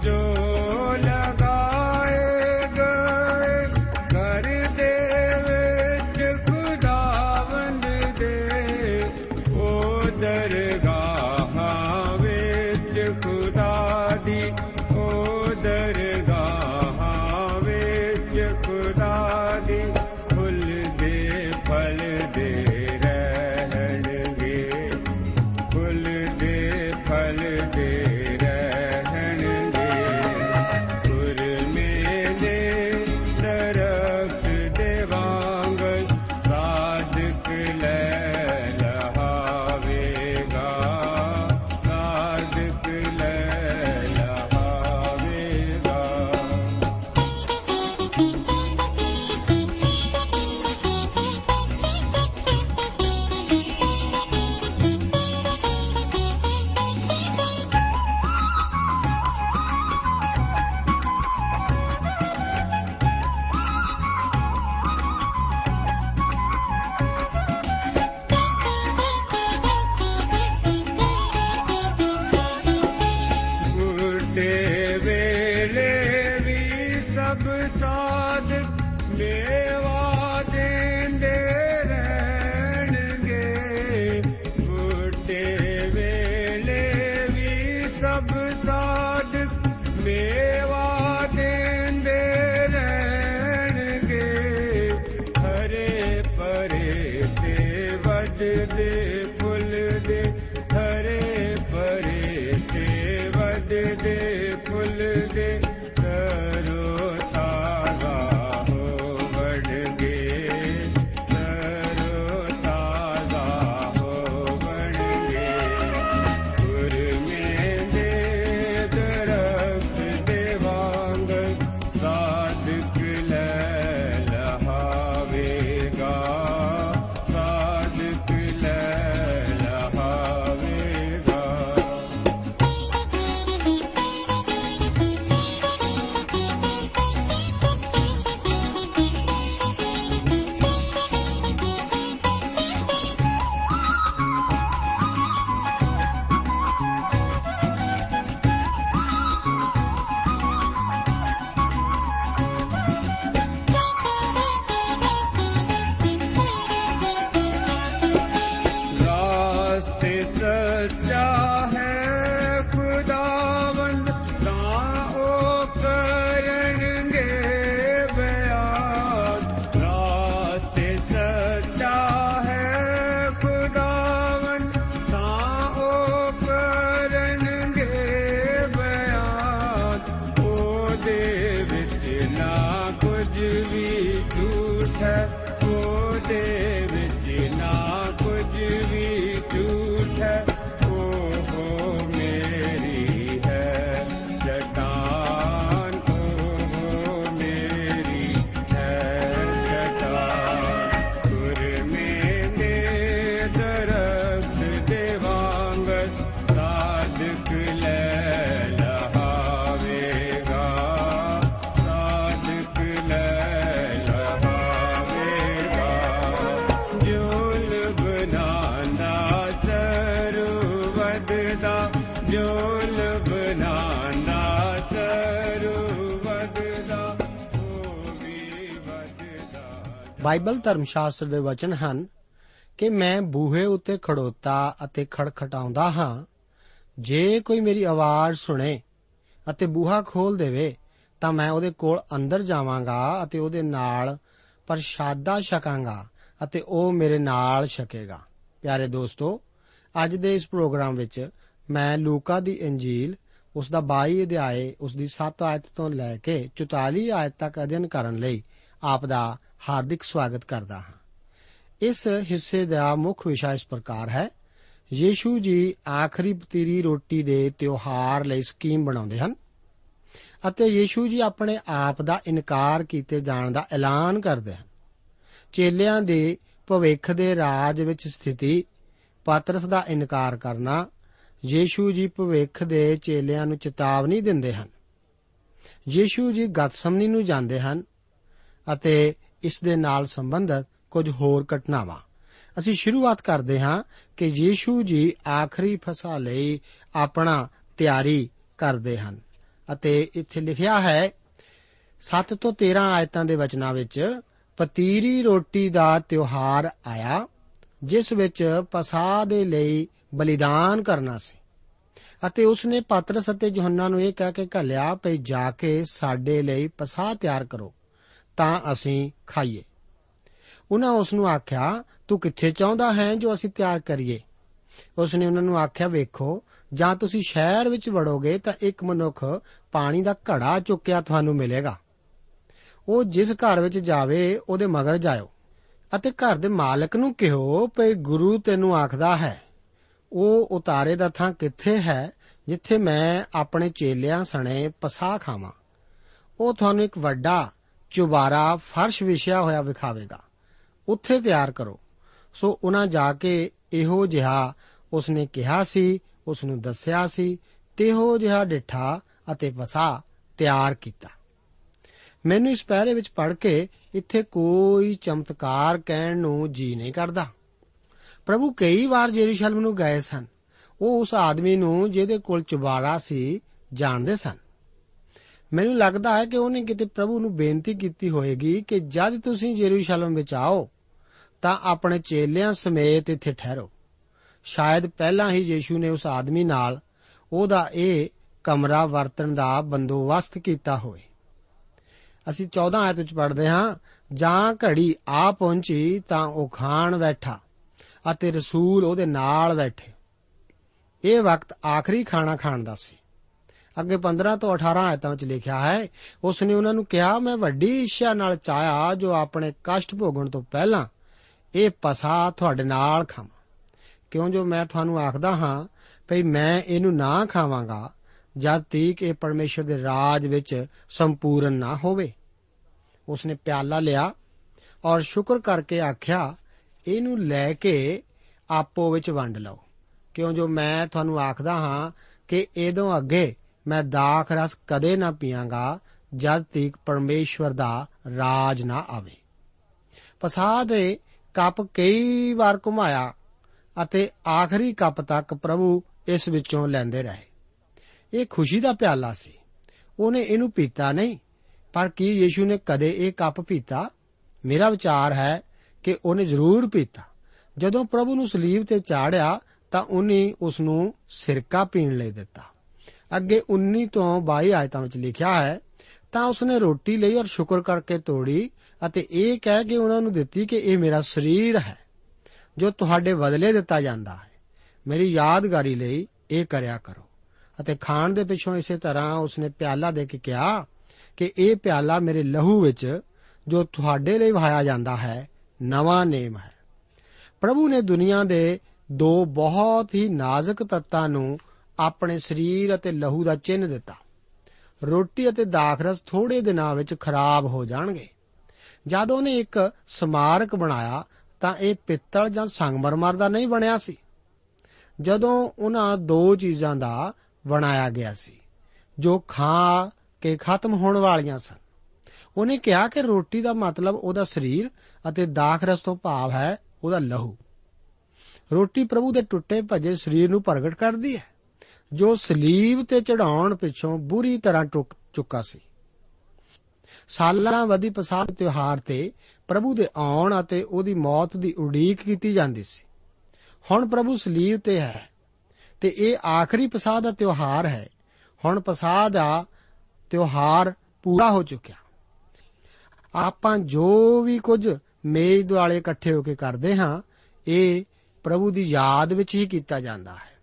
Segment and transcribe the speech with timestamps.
[0.00, 0.37] Do.
[222.32, 227.16] ਦਾ ਜੋ ਲਬਨਾਨਾ ਸਰਵਦ ਦਾ
[227.58, 229.84] ਉਹ ਵੀ ਵਧਦਾ
[230.20, 232.06] ਬਾਈਬਲ ਧਰਮ ਸ਼ਾਸਤਰ ਦੇ ਵਚਨ ਹਨ
[232.78, 236.24] ਕਿ ਮੈਂ ਬੂਹੇ ਉੱਤੇ ਖੜੋਤਾ ਅਤੇ ਖੜਖਟਾਉਂਦਾ ਹਾਂ।
[236.98, 238.82] ਜੇ ਕੋਈ ਮੇਰੀ ਆਵਾਜ਼ ਸੁਣੇ
[239.50, 240.76] ਅਤੇ ਬੂਹਾ ਖੋਲ ਦੇਵੇ,
[241.20, 244.18] ਤਾਂ ਮੈਂ ਉਹਦੇ ਕੋਲ ਅੰਦਰ ਜਾਵਾਂਗਾ ਅਤੇ ਉਹਦੇ ਨਾਲ
[244.66, 246.06] ਪ੍ਰਸ਼ਾਦਾ ਛਕਾਂਗਾ
[246.44, 248.20] ਅਤੇ ਉਹ ਮੇਰੇ ਨਾਲ ਛਕੇਗਾ।
[248.62, 249.40] ਪਿਆਰੇ ਦੋਸਤੋ,
[250.04, 251.30] ਅੱਜ ਦੇ ਇਸ ਪ੍ਰੋਗਰਾਮ ਵਿੱਚ
[251.70, 253.16] ਮੈਂ ਲੂਕਾ ਦੀ ਇੰਜੀਲ,
[253.56, 257.86] ਉਸ ਦਾ 22 ਅਧਿਆਏ, ਉਸ ਦੀ 7 ਆਇਤ ਤੋਂ ਲੈ ਕੇ 44 ਆਇਤ ਤੱਕ ਅਧਿਐਨ
[257.86, 258.42] ਕਰਨ ਲਈ
[258.82, 259.36] ਆਪ ਦਾ
[259.68, 260.92] ਹਾਰਦਿਕ ਸਵਾਗਤ ਕਰਦਾ ਹਾਂ।
[261.82, 264.28] ਇਸ ਹਿੱਸੇ ਦਾ ਮੁੱਖ ਵਿਸ਼ਾ ਇਸ ਪ੍ਰਕਾਰ ਹੈ।
[264.92, 269.34] ਯੀਸ਼ੂ ਜੀ ਆਖਰੀ ਪਤੀਰੀ ਰੋਟੀ ਦੇ ਤਿਉਹਾਰ ਲਈ ਸਕੀਮ ਬਣਾਉਂਦੇ ਹਨ
[270.48, 274.64] ਅਤੇ ਯੀਸ਼ੂ ਜੀ ਆਪਣੇ ਆਪ ਦਾ ਇਨਕਾਰ ਕੀਤੇ ਜਾਣ ਦਾ ਐਲਾਨ ਕਰਦੇ ਹਨ।
[275.52, 278.64] ਚੇਲਿਆਂ ਦੇ ਭਵਿੱਖ ਦੇ ਰਾਜ ਵਿੱਚ ਸਥਿਤੀ,
[279.24, 280.86] ਪਾਤਰਸ ਦਾ ਇਨਕਾਰ ਕਰਨਾ
[281.44, 284.68] ਯੀਸ਼ੂ ਜੀ ਭਵਿੱਖ ਦੇ ਚੇਲਿਆਂ ਨੂੰ ਚੇਤਾਵਨੀ ਦਿੰਦੇ ਹਨ।
[285.88, 287.82] ਯੀਸ਼ੂ ਜੀ ਗਤਸਮਨੀ ਨੂੰ ਜਾਂਦੇ ਹਨ
[288.72, 291.98] ਅਤੇ ਇਸ ਦੇ ਨਾਲ ਸੰਬੰਧਿਤ ਕੁਝ ਹੋਰ ਘਟਨਾਵਾਂ।
[292.58, 293.82] ਅਸੀਂ ਸ਼ੁਰੂਆਤ ਕਰਦੇ ਹਾਂ
[294.16, 296.60] ਕਿ ਯੀਸ਼ੂ ਜੀ ਆਖਰੀ ਫਸਾ ਲਈ
[296.94, 299.20] ਆਪਣਾ ਤਿਆਰੀ ਕਰਦੇ ਹਨ
[299.72, 301.10] ਅਤੇ ਇੱਥੇ ਲਿਖਿਆ ਹੈ
[302.00, 304.20] 7 ਤੋਂ 13 ਆਇਤਾਂ ਦੇ ਵਚਨਾਂ ਵਿੱਚ
[304.56, 307.28] ਪਤੀਰੀ ਰੋਟੀ ਦਾ ਤਿਉਹਾਰ ਆਇਆ,
[307.84, 311.38] ਜਿਸ ਵਿੱਚ ਪਸਾਹ ਦੇ ਲਈ ਬਲੀਦਾਨ ਕਰਨਾ ਸੀ।
[312.26, 316.68] ਅਤੇ ਉਸਨੇ ਪਾਤਰਸ ਅਤੇ ਯੋਹੰਨਾ ਨੂੰ ਇਹ ਕਹਿ ਕੇ ਘੱਲਿਆ, ਭਈ ਜਾ ਕੇ ਸਾਡੇ ਲਈ
[316.68, 317.74] ਪਸਾਹ ਤਿਆਰ ਕਰੋ,
[318.36, 319.64] ਤਾਂ ਅਸੀਂ ਖਾਈਏ।
[320.70, 324.20] ਉਹਨਾਂ ਉਸ ਨੂੰ ਆਖਿਆ, ਤੂੰ ਕਿੱਥੇ ਚਾਹੁੰਦਾ ਹੈ ਜੋ ਅਸੀਂ ਤਿਆਰ ਕਰੀਏ?
[324.98, 326.42] ਉਸਨੇ ਉਹਨਾਂ ਨੂੰ ਆਖਿਆ, ਵੇਖੋ,
[326.74, 329.24] ਜਾਂ ਤੁਸੀਂ ਸ਼ਹਿਰ ਵਿੱਚ ਵੜੋਗੇ ਤਾਂ ਇੱਕ ਮਨੁੱਖ
[329.72, 331.76] ਪਾਣੀ ਦਾ ਘੜਾ ਚੁੱਕਿਆ ਤੁਹਾਨੂੰ ਮਿਲੇਗਾ।
[332.88, 335.30] ਉਹ ਜਿਸ ਘਰ ਵਿੱਚ ਜਾਵੇ, ਉਹਦੇ ਮਗਰ ਜਾਇਓ।
[335.96, 339.42] ਅਤੇ ਘਰ ਦੇ ਮਾਲਕ ਨੂੰ ਕਿਹੋ, ਭਈ ਗੁਰੂ ਤੈਨੂੰ ਆਖਦਾ ਹੈ
[340.12, 342.10] ਉਹ ਉਤਾਰੇ ਦਾ ਥਾਂ ਕਿੱਥੇ ਹੈ
[342.48, 345.52] ਜਿੱਥੇ ਮੈਂ ਆਪਣੇ ਚੇਲਿਆਂ ਸਣੇ ਪਸਾਹ ਖਾਵਾਂ?
[346.40, 347.50] ਉਹ ਤੁਹਾਨੂੰ ਇੱਕ ਵੱਡਾ
[347.90, 350.18] ਚੁਬਾਰਾ ਫਰਸ਼ ਵਿਛਿਆ ਹੋਇਆ ਵਿਖਾਵੇਗਾ।
[350.88, 351.80] ਉੱਥੇ ਤਿਆਰ ਕਰੋ।
[352.34, 354.54] ਸੋ ਉਹਨਾਂ ਜਾ ਕੇ ਇਹੋ ਜਿਹਾ
[354.92, 355.98] ਉਸਨੇ ਕਿਹਾ ਸੀ
[356.28, 357.38] ਉਸ ਨੂੰ ਦੱਸਿਆ ਸੀ
[357.76, 359.00] ਤੇਹੋ ਜਿਹਾ ਡਿਠਾ
[359.32, 360.00] ਅਤੇ ਪਸਾਹ
[360.38, 361.08] ਤਿਆਰ ਕੀਤਾ।
[362.26, 367.26] ਮੈਨੂੰ ਇਸ ਪਹਿਰੇ ਵਿੱਚ ਪੜ੍ਹ ਕੇ ਇੱਥੇ ਕੋਈ ਚਮਤਕਾਰ ਕਹਿਣ ਨੂੰ ਜੀ ਨਹੀਂ ਕਰਦਾ।
[368.28, 370.26] ਪ੍ਰਭੂ ਕਈ ਵਾਰ ਯਰੂਸ਼ਲਮ ਨੂੰ ਗਏ ਸਨ।
[370.80, 373.40] ਉਹ ਉਸ ਆਦਮੀ ਨੂੰ ਜਿਹਦੇ ਕੋਲ ਚੁਬਾਰਾ ਸੀ
[373.72, 374.36] ਜਾਣਦੇ ਸਨ।
[375.52, 380.14] ਮੈਨੂੰ ਲੱਗਦਾ ਹੈ ਕਿ ਉਹਨੇ ਕਿਤੇ ਪ੍ਰਭੂ ਨੂੰ ਬੇਨਤੀ ਕੀਤੀ ਹੋਵੇਗੀ ਕਿ ਜਦ ਤੁਸੀਂ ਯਰੂਸ਼ਲਮ
[380.14, 380.68] ਵਿੱਚ ਆਓ,
[381.42, 383.70] ਤਾਂ ਆਪਣੇ ਚੇਲਿਆਂ ਸਮੇਤ ਇੱਥੇ ਠਹਿਰੋ।
[384.44, 386.80] ਸ਼ਾਇਦ ਪਹਿਲਾਂ ਹੀ ਯੀਸ਼ੂ ਨੇ ਉਸ ਆਦਮੀ ਨਾਲ
[387.32, 388.08] ਉਹਦਾ ਇਹ
[388.44, 391.02] ਕਮਰਾ ਵਰਤਣ ਦਾ ਬੰਦੋਬਸਤ ਕੀਤਾ ਹੋਵੇ।
[392.30, 393.76] ਅਸੀਂ 14 ਆਇਤ ਵਿੱਚ ਪੜ੍ਹਦੇ ਹਾਂ,
[394.14, 397.40] ਜਾਂ ਘੜੀ ਆ ਪਹੁੰਚੀ ਤਾਂ ਉਹ ਖਾਣ ਬੈਠਾ।
[398.12, 399.92] ਅਤੇ ਰਸੂਲ ਉਹਦੇ ਨਾਲ ਬੈਠੇ।
[401.04, 402.96] ਇਹ ਵਕਤ ਆਖਰੀ ਖਾਣਾ ਖਾਣ ਦਾ ਸੀ।
[403.80, 405.86] ਅੱਗੇ 15 ਤੋਂ 18 ਆਇਤਾਂ ਵਿੱਚ ਲਿਖਿਆ ਹੈ
[406.24, 410.42] ਉਸ ਨੇ ਉਹਨਾਂ ਨੂੰ ਕਿਹਾ, ਮੈਂ ਵੱਡੀ ਇੱਛਾ ਨਾਲ ਚਾਹਿਆ ਜੋ ਆਪਣੇ ਕਸ਼ਟ ਭੋਗਣ ਤੋਂ
[410.50, 410.86] ਪਹਿਲਾਂ
[411.54, 413.42] ਇਹ ਪਸਾ ਤੁਹਾਡੇ ਨਾਲ ਖਾਵਾਂ।
[414.10, 415.66] ਕਿਉਂ ਜੋ ਮੈਂ ਤੁਹਾਨੂੰ ਆਖਦਾ ਹਾਂ,
[416.08, 417.92] ਭਈ ਮੈਂ ਇਹਨੂੰ ਨਾ ਖਾਵਾਂਗਾ,
[418.38, 422.12] ਜਦ ਤੀਕ ਇਹ ਪਰਮੇਸ਼ਰ ਦੇ ਰਾਜ ਵਿੱਚ ਸੰਪੂਰਨ ਨਾ ਹੋਵੇ।
[423.08, 424.14] ਉਸਨੇ ਪਿਆਲਾ ਲਿਆ
[424.84, 426.36] ਔਰ ਸ਼ੁਕਰ ਕਰਕੇ ਆਖਿਆ
[426.86, 428.02] ਇਹਨੂੰ ਲੈ ਕੇ
[428.50, 429.58] ਆਪੋ ਵਿੱਚ ਵੰਡ ਲਓ।
[430.14, 431.90] ਕਿਉਂ ਜੋ ਮੈਂ ਤੁਹਾਨੂੰ ਆਖਦਾ ਹਾਂ
[432.28, 433.34] ਕਿ ਇਹਦੋਂ ਅੱਗੇ
[433.66, 435.78] ਮੈਂ ਦਾਖ ਰਸ ਕਦੇ ਨਾ ਪੀਵਾਂਗਾ
[436.14, 439.16] ਜਦ ਤੀਕ ਪਰਮੇਸ਼ਵਰ ਦਾ ਰਾਜ ਨਾ ਆਵੇ।
[440.20, 440.98] ਪਸਾਹ ਦੇ
[441.34, 443.12] ਕੱਪ ਕਈ ਵਾਰ ਘੁਮਾਇਆ
[443.82, 447.22] ਅਤੇ ਆਖਰੀ ਕੱਪ ਤੱਕ ਪ੍ਰਭੂ ਇਸ ਵਿੱਚੋਂ ਲੈਂਦੇ ਰਹੇ।
[448.14, 449.32] ਇਹ ਖੁਸ਼ੀ ਦਾ ਪਿਆਲਾ ਸੀ।
[449.98, 451.18] ਉਹਨੇ ਇਹਨੂੰ ਪੀਤਾ ਨਹੀਂ,
[451.72, 453.90] ਪਰ ਕੀ ਯੀਸ਼ੂ ਨੇ ਕਦੇ ਇਹ ਕੱਪ ਪੀਤਾ?
[454.44, 455.42] ਮੇਰਾ ਵਿਚਾਰ ਹੈ
[455.82, 457.02] ਕਿ ਉਹਨੇ ਜ਼ਰੂਰ ਪੀਤਾ।
[457.58, 462.42] ਜਦੋਂ ਪ੍ਰਭੂ ਨੂੰ ਸਲੀਬ ਤੇ ਚਾੜਿਆ, ਤਾਂ ਉਹਨੇ ਉਸ ਨੂੰ ਸਿਰਕਾ ਪੀਣ ਲਈ ਦਿੱਤਾ।
[463.16, 465.60] ਅੱਗੇ 19 ਤੋਂ 22 ਆਇਤਾਂ ਵਿੱਚ ਲਿਖਿਆ ਹੈ,
[466.12, 468.50] ਤਾਂ ਉਸਨੇ ਰੋਟੀ ਲਈ ਔਰ ਸ਼ੁਕਰ ਕਰਕੇ ਤੋੜੀ
[468.86, 471.78] ਅਤੇ ਇਹ ਕਹਿ ਕੇ ਉਹਨਾਂ ਨੂੰ ਦਿੱਤੀ ਕਿ ਇਹ ਮੇਰਾ ਸਰੀਰ ਹੈ,
[472.58, 474.30] ਜੋ ਤੁਹਾਡੇ ਬਦਲੇ ਦਿੱਤਾ ਜਾਂਦਾ ਹੈ।
[474.88, 477.02] ਮੇਰੀ ਯਾਦਗਾਰੀ ਲਈ ਇਹ ਕਰਿਆ ਕਰੋ।
[477.60, 480.66] ਅਤੇ ਖਾਣ ਦੇ ਪਿੱਛੋਂ ਇਸੇ ਤਰ੍ਹਾਂ ਉਸਨੇ ਪਿਆਲਾ ਦੇ ਕੇ ਕਿਹਾ
[481.16, 483.00] ਕਿ ਇਹ ਪਿਆਲਾ ਮੇਰੇ ਲਹੂ ਵਿੱਚ
[483.48, 485.28] ਜੋ ਤੁਹਾਡੇ ਲਈ ਵਹਾਇਆ ਜਾਂਦਾ ਹੈ
[485.62, 486.52] ਨਵਾਂ ਨੇਮ ਹੈ।
[487.40, 488.60] ਪ੍ਰਭੂ ਨੇ ਦੁਨੀਆ ਦੇ
[488.92, 491.38] ਦੋ ਬਹੁਤ ਹੀ ਨਾਜ਼ੁਕ ਤੱਤਾਂ ਨੂੰ
[491.78, 493.94] ਆਪਣੇ ਸਰੀਰ ਅਤੇ ਲਹੂ ਦਾ ਚਿੰਨ੍ਹ ਦਿੱਤਾ।
[494.82, 498.08] ਰੋਟੀ ਅਤੇ ਦਾਖਰਸ ਥੋੜੇ ਦਿਨਾਂ ਵਿੱਚ ਖਰਾਬ ਹੋ ਜਾਣਗੇ।
[498.86, 501.04] ਜਦ ਉਹਨੇ ਇੱਕ ਸਮਾਰਕ ਬਣਾਇਆ,
[501.40, 503.96] ਤਾਂ ਇਹ ਪਿੱਤਲ ਜਾਂ ਸੰਗਮਰਮਰ ਦਾ ਨਹੀਂ ਬਣਿਆ ਸੀ।
[505.00, 507.12] ਜਦੋਂ ਉਹਨਾਂ ਦੋ ਚੀਜ਼ਾਂ ਦਾ
[507.46, 508.40] ਬਣਾਇਆ ਗਿਆ ਸੀ,
[508.98, 511.56] ਜੋ ਖਾ ਕੇ ਖਤਮ ਹੋਣ ਵਾਲੀਆਂ ਸਨ।
[512.36, 514.70] ਉਹਨੇ ਕਿਹਾ ਕਿ ਰੋਟੀ ਦਾ ਮਤਲਬ ਉਹਦਾ ਸਰੀਰ
[515.08, 517.36] ਅਤੇ ਦਾਖਰਸ ਤੋਂ ਭਾਵ ਹੈ ਉਹਦਾ ਲਹੂ।
[518.52, 521.24] ਰੋਟੀ ਪ੍ਰਭੂ ਦੇ ਟੁੱਟੇ ਭੱਜੇ ਸਰੀਰ ਨੂੰ ਪ੍ਰਗਟ ਕਰਦੀ ਹੈ।
[521.92, 525.60] ਜੋ ਸਲੀਬ ਤੇ ਚੜਾਉਣ ਪਿੱਛੋਂ ਬੁਰੀ ਤਰ੍ਹਾਂ ਟੁੱਕ ਚੁੱਕਾ ਸੀ।
[527.08, 529.12] ਸਾਲਾਂ ਵਧੀ ਪਸਾਦ ਤਿਉਹਾਰ ਤੇ
[529.48, 532.86] ਪ੍ਰਭੂ ਦੇ ਆਉਣ ਅਤੇ ਉਹਦੀ ਮੌਤ ਦੀ ਉਡੀਕ ਕੀਤੀ ਜਾਂਦੀ ਸੀ।
[533.70, 535.08] ਹੁਣ ਪ੍ਰਭੂ ਸਲੀਬ ਤੇ ਹੈ
[535.80, 537.88] ਤੇ ਇਹ ਆਖਰੀ ਪਸਾਦ ਦਾ ਤਿਉਹਾਰ ਹੈ।
[538.44, 539.44] ਹੁਣ ਪਸਾਦ ਦਾ
[540.10, 541.76] ਤਿਉਹਾਰ ਪੂਰਾ ਹੋ ਚੁੱਕਿਆ।
[543.14, 544.68] ਆਪਾਂ ਜੋ ਵੀ ਕੁਝ
[545.08, 547.02] ਮੇਜ਼ ਦੁਆਲੇ ਇਕੱਠੇ ਹੋ ਕੇ ਕਰਦੇ ਹਾਂ,
[547.46, 547.84] ਇਹ
[548.24, 550.38] ਪ੍ਰਭੂ ਦੀ ਯਾਦ ਵਿੱਚ ਹੀ ਕੀਤਾ ਜਾਂਦਾ ਹੈ।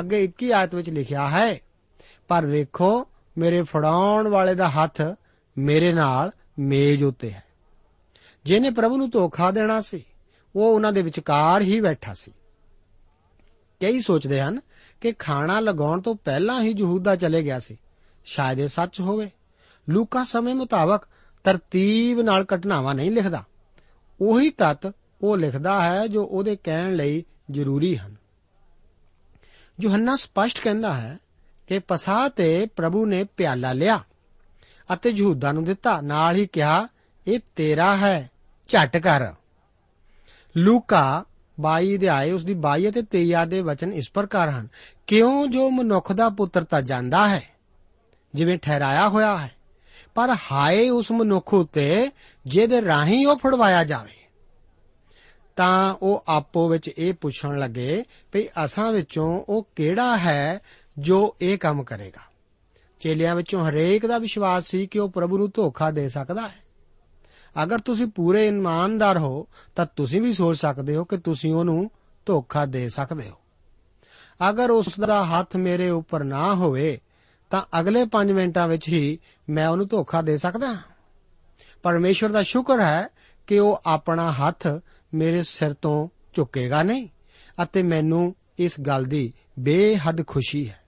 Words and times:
ਅੱਗੇ 0.00 0.22
21 0.22 0.52
ਆਇਤ 0.52 0.74
ਵਿੱਚ 0.74 0.90
ਲਿਖਿਆ 0.90 1.28
ਹੈ, 1.28 1.60
ਪਰ 2.28 2.42
ਦੇਖੋ 2.42 3.08
ਮੇਰੇ 3.38 3.62
ਫੜਾਉਣ 3.62 4.28
ਵਾਲੇ 4.28 4.54
ਦਾ 4.54 4.70
ਹੱਥ 4.70 5.00
ਮੇਰੇ 5.58 5.92
ਨਾਲ 5.92 6.30
ਮੇਜ਼ 6.58 7.04
ਉੱਤੇ 7.04 7.30
ਹੈ। 7.30 7.44
ਜਿਹਨੇ 8.44 8.70
ਪ੍ਰਭੂ 8.70 8.96
ਨੂੰ 8.96 9.10
ਧੋਖਾ 9.10 9.50
ਦੇਣਾ 9.50 9.80
ਸੀ, 9.80 10.04
ਉਹ 10.56 10.74
ਉਹਨਾਂ 10.74 10.92
ਦੇ 10.92 11.02
ਵਿਚਕਾਰ 11.02 11.62
ਹੀ 11.62 11.80
ਬੈਠਾ 11.80 12.14
ਸੀ। 12.14 12.32
ਕਈ 13.80 14.00
ਸੋਚਦੇ 14.00 14.40
ਹਨ 14.40 14.60
ਕਿ 15.00 15.12
ਖਾਣਾ 15.12 15.60
ਲਗਾਉਣ 15.60 16.00
ਤੋਂ 16.00 16.14
ਪਹਿਲਾਂ 16.14 16.62
ਹੀ 16.62 16.74
ਯਹੂਦਾ 16.78 17.16
ਚਲੇ 17.16 17.42
ਗਿਆ 17.42 17.58
ਸੀ। 17.58 17.76
ਸ਼ਾਇਦ 18.24 18.58
ਇਹ 18.58 18.68
ਸੱਚ 18.68 19.00
ਹੋਵੇ। 19.00 19.30
ਲੂਕਾ 19.88 20.24
ਸਮੇਂ 20.24 20.54
ਮੁਤਾਬਕ 20.54 21.02
ਤਰਤੀਬ 21.44 22.20
ਨਾਲ 22.20 22.46
ਘਟਨਾਵਾਂ 22.54 22.94
ਨਹੀਂ 22.94 23.10
ਲਿਖਦਾ। 23.10 23.44
ਉਹੀ 24.20 24.50
ਤੱਤ 24.50 24.92
ਉਹ 25.22 25.36
ਲਿਖਦਾ 25.36 25.82
ਹੈ 25.82 26.06
ਜੋ 26.06 26.24
ਉਹਦੇ 26.24 26.56
ਕਹਿਣ 26.56 26.94
ਲਈ 26.94 27.24
ਜ਼ਰੂਰੀ 27.50 27.96
ਹਨ। 27.98 28.14
ਯੋਹੰਨਾ 29.80 30.16
ਸਪਸ਼ਟ 30.16 30.60
ਕਹਿੰਦਾ 30.60 30.94
ਹੈ 30.94 31.18
ਕਿ 31.66 31.78
ਪਸਾਹ 31.78 32.28
ਤੇ 32.28 32.66
ਪ੍ਰਭੂ 32.66 33.06
ਨੇ 33.06 33.24
ਪਿਆਲਾ 33.24 33.72
ਲਿਆ 33.72 34.04
ਅਤੇ 34.92 35.10
ਯਹੂਦਾ 35.10 35.52
ਨੂੰ 35.52 35.64
ਦਿੱਤਾ। 35.64 36.00
ਨਾਲ 36.00 36.36
ਹੀ 36.36 36.46
ਕਿਹਾ, 36.46 36.88
ਇਹ 37.26 37.40
ਤੇਰਾ 37.56 37.96
ਹੈ, 37.96 38.30
ਝਟ 38.68 38.96
ਕਰ। 38.96 39.32
ਲੂਕਾ 40.56 41.24
22 41.60 41.96
ਦੇ 41.96 42.08
ਆਏ 42.08 42.30
ਉਸ 42.30 42.44
ਦੀ 42.44 42.54
22 42.54 42.88
ਅਤੇ 42.88 43.02
23 43.02 43.46
ਦੇ 43.46 43.60
ਵਚਨ 43.60 43.92
ਇਸ 43.92 44.10
ਪ੍ਰਕਾਰ 44.10 44.48
ਹਨ। 44.48 44.68
ਕਿਉਂ 45.06 45.46
ਜੋ 45.46 45.70
ਮਨੁੱਖ 45.70 46.12
ਦਾ 46.12 46.28
ਪੁੱਤਰ 46.28 46.64
ਤਾਂ 46.64 46.82
ਜਾਂਦਾ 46.82 47.28
ਹੈ, 47.28 47.42
ਜਿਵੇਂ 48.34 48.58
ਠਹਿਰਾਇਆ 48.58 49.08
ਹੋਇਆ 49.08 49.38
ਹੈ 49.38 49.52
ਪਰ 50.14 50.36
ਹਾਏ 50.52 50.88
ਉਸ 50.88 51.12
ਮਨੁੱਖ 51.12 51.54
ਉਤੇ 51.54 52.10
ਜਿਹਦੇ 52.46 52.82
ਰਾਹੀਂ 52.82 53.26
ਉਹ 53.26 53.36
ਫੜਵਾਇਆ 53.36 53.84
ਜਾਵੇ। 53.84 54.28
ਤਾਂ 55.56 55.94
ਉਹ 56.02 56.24
ਆਪੋ 56.28 56.68
ਵਿੱਚ 56.68 56.90
ਇਹ 56.98 57.14
ਪੁੱਛਣ 57.14 57.58
ਲੱਗੇ 57.58 58.04
ਭਈ 58.32 58.46
ਅਸਾਂ 58.64 58.92
ਵਿੱਚੋਂ 58.92 59.44
ਉਹ 59.48 59.68
ਕਿਹੜਾ 59.76 60.16
ਹੈ 60.16 60.58
ਜੋ 60.98 61.36
ਇਹ 61.40 61.58
ਕੰਮ 61.58 61.82
ਕਰੇਗਾ? 61.82 62.20
ਚੇਲਿਆਂ 63.00 63.36
ਵਿੱਚੋਂ 63.36 63.68
ਹਰੇਕ 63.68 64.06
ਦਾ 64.06 64.18
ਵਿਸ਼ਵਾਸ 64.18 64.64
ਸੀ 64.64 64.86
ਕਿ 64.86 64.98
ਉਹ 64.98 65.08
ਪ੍ਰਭੂ 65.08 65.38
ਨੂੰ 65.38 65.50
ਧੋਖਾ 65.54 65.90
ਦੇ 65.90 66.08
ਸਕਦਾ 66.08 66.48
ਹੈ। 66.48 66.64
ਅਗਰ 67.62 67.78
ਤੁਸੀਂ 67.78 68.06
ਪੂਰੇ 68.06 68.46
ਇਮਾਨਦਾਰ 68.46 69.18
ਹੋ, 69.18 69.46
ਤਾਂ 69.76 69.86
ਤੁਸੀਂ 69.96 70.22
ਵੀ 70.22 70.32
ਸੋਚ 70.32 70.56
ਸਕਦੇ 70.56 70.96
ਹੋ 70.96 71.04
ਕਿ 71.04 71.16
ਤੁਸੀਂ 71.16 71.54
ਉਹਨੂੰ 71.54 71.90
ਧੋਖਾ 72.26 72.66
ਦੇ 72.66 72.88
ਸਕਦੇ 72.88 73.28
ਹੋ। 73.28 73.34
ਅਗਰ 74.48 74.70
ਉਸ 74.70 75.00
ਦਾ 75.00 75.24
ਹੱਥ 75.24 75.56
ਮੇਰੇ 75.56 75.90
ਉੱਪਰ 75.90 76.24
ਨਾ 76.24 76.54
ਹੋਵੇ 76.54 77.00
ਤਾਂ 77.50 77.80
ਅਗਲੇ 77.80 78.04
5 78.04 78.32
ਮਿੰਟਾਂ 78.34 78.68
ਵਿੱਚ 78.68 78.88
ਹੀ 78.88 79.18
ਮੈਂ 79.48 79.68
ਉਹਨੂੰ 79.68 79.86
ਧੋਖਾ 79.86 80.22
ਦੇ 80.22 80.38
ਸਕਦਾ 80.38 80.66
ਹਾਂ। 80.66 80.82
ਪਰਮੇਸ਼ਵਰ 81.82 82.30
ਦਾ 82.30 82.42
ਸ਼ੁਕਰ 82.42 82.80
ਹੈ 82.80 83.08
ਕਿ 83.46 83.58
ਉਹ 83.58 83.82
ਆਪਣਾ 83.86 84.32
ਹੱਥ 84.32 84.66
ਮੇਰੇ 85.14 85.42
ਸਿਰ 85.42 85.72
ਤੋਂ 85.72 86.08
ਝੁਕੇਗਾ 86.34 86.82
ਨਹੀਂ 86.82 87.08
ਅਤੇ 87.62 87.82
ਮੈਨੂੰ 87.82 88.34
ਇਸ 88.58 88.80
ਗੱਲ 88.80 89.04
ਦੀ 89.04 89.32
ਬੇਹੱਦ 89.58 90.26
ਖੁਸ਼ੀ 90.26 90.68
ਹੈ। 90.68 90.80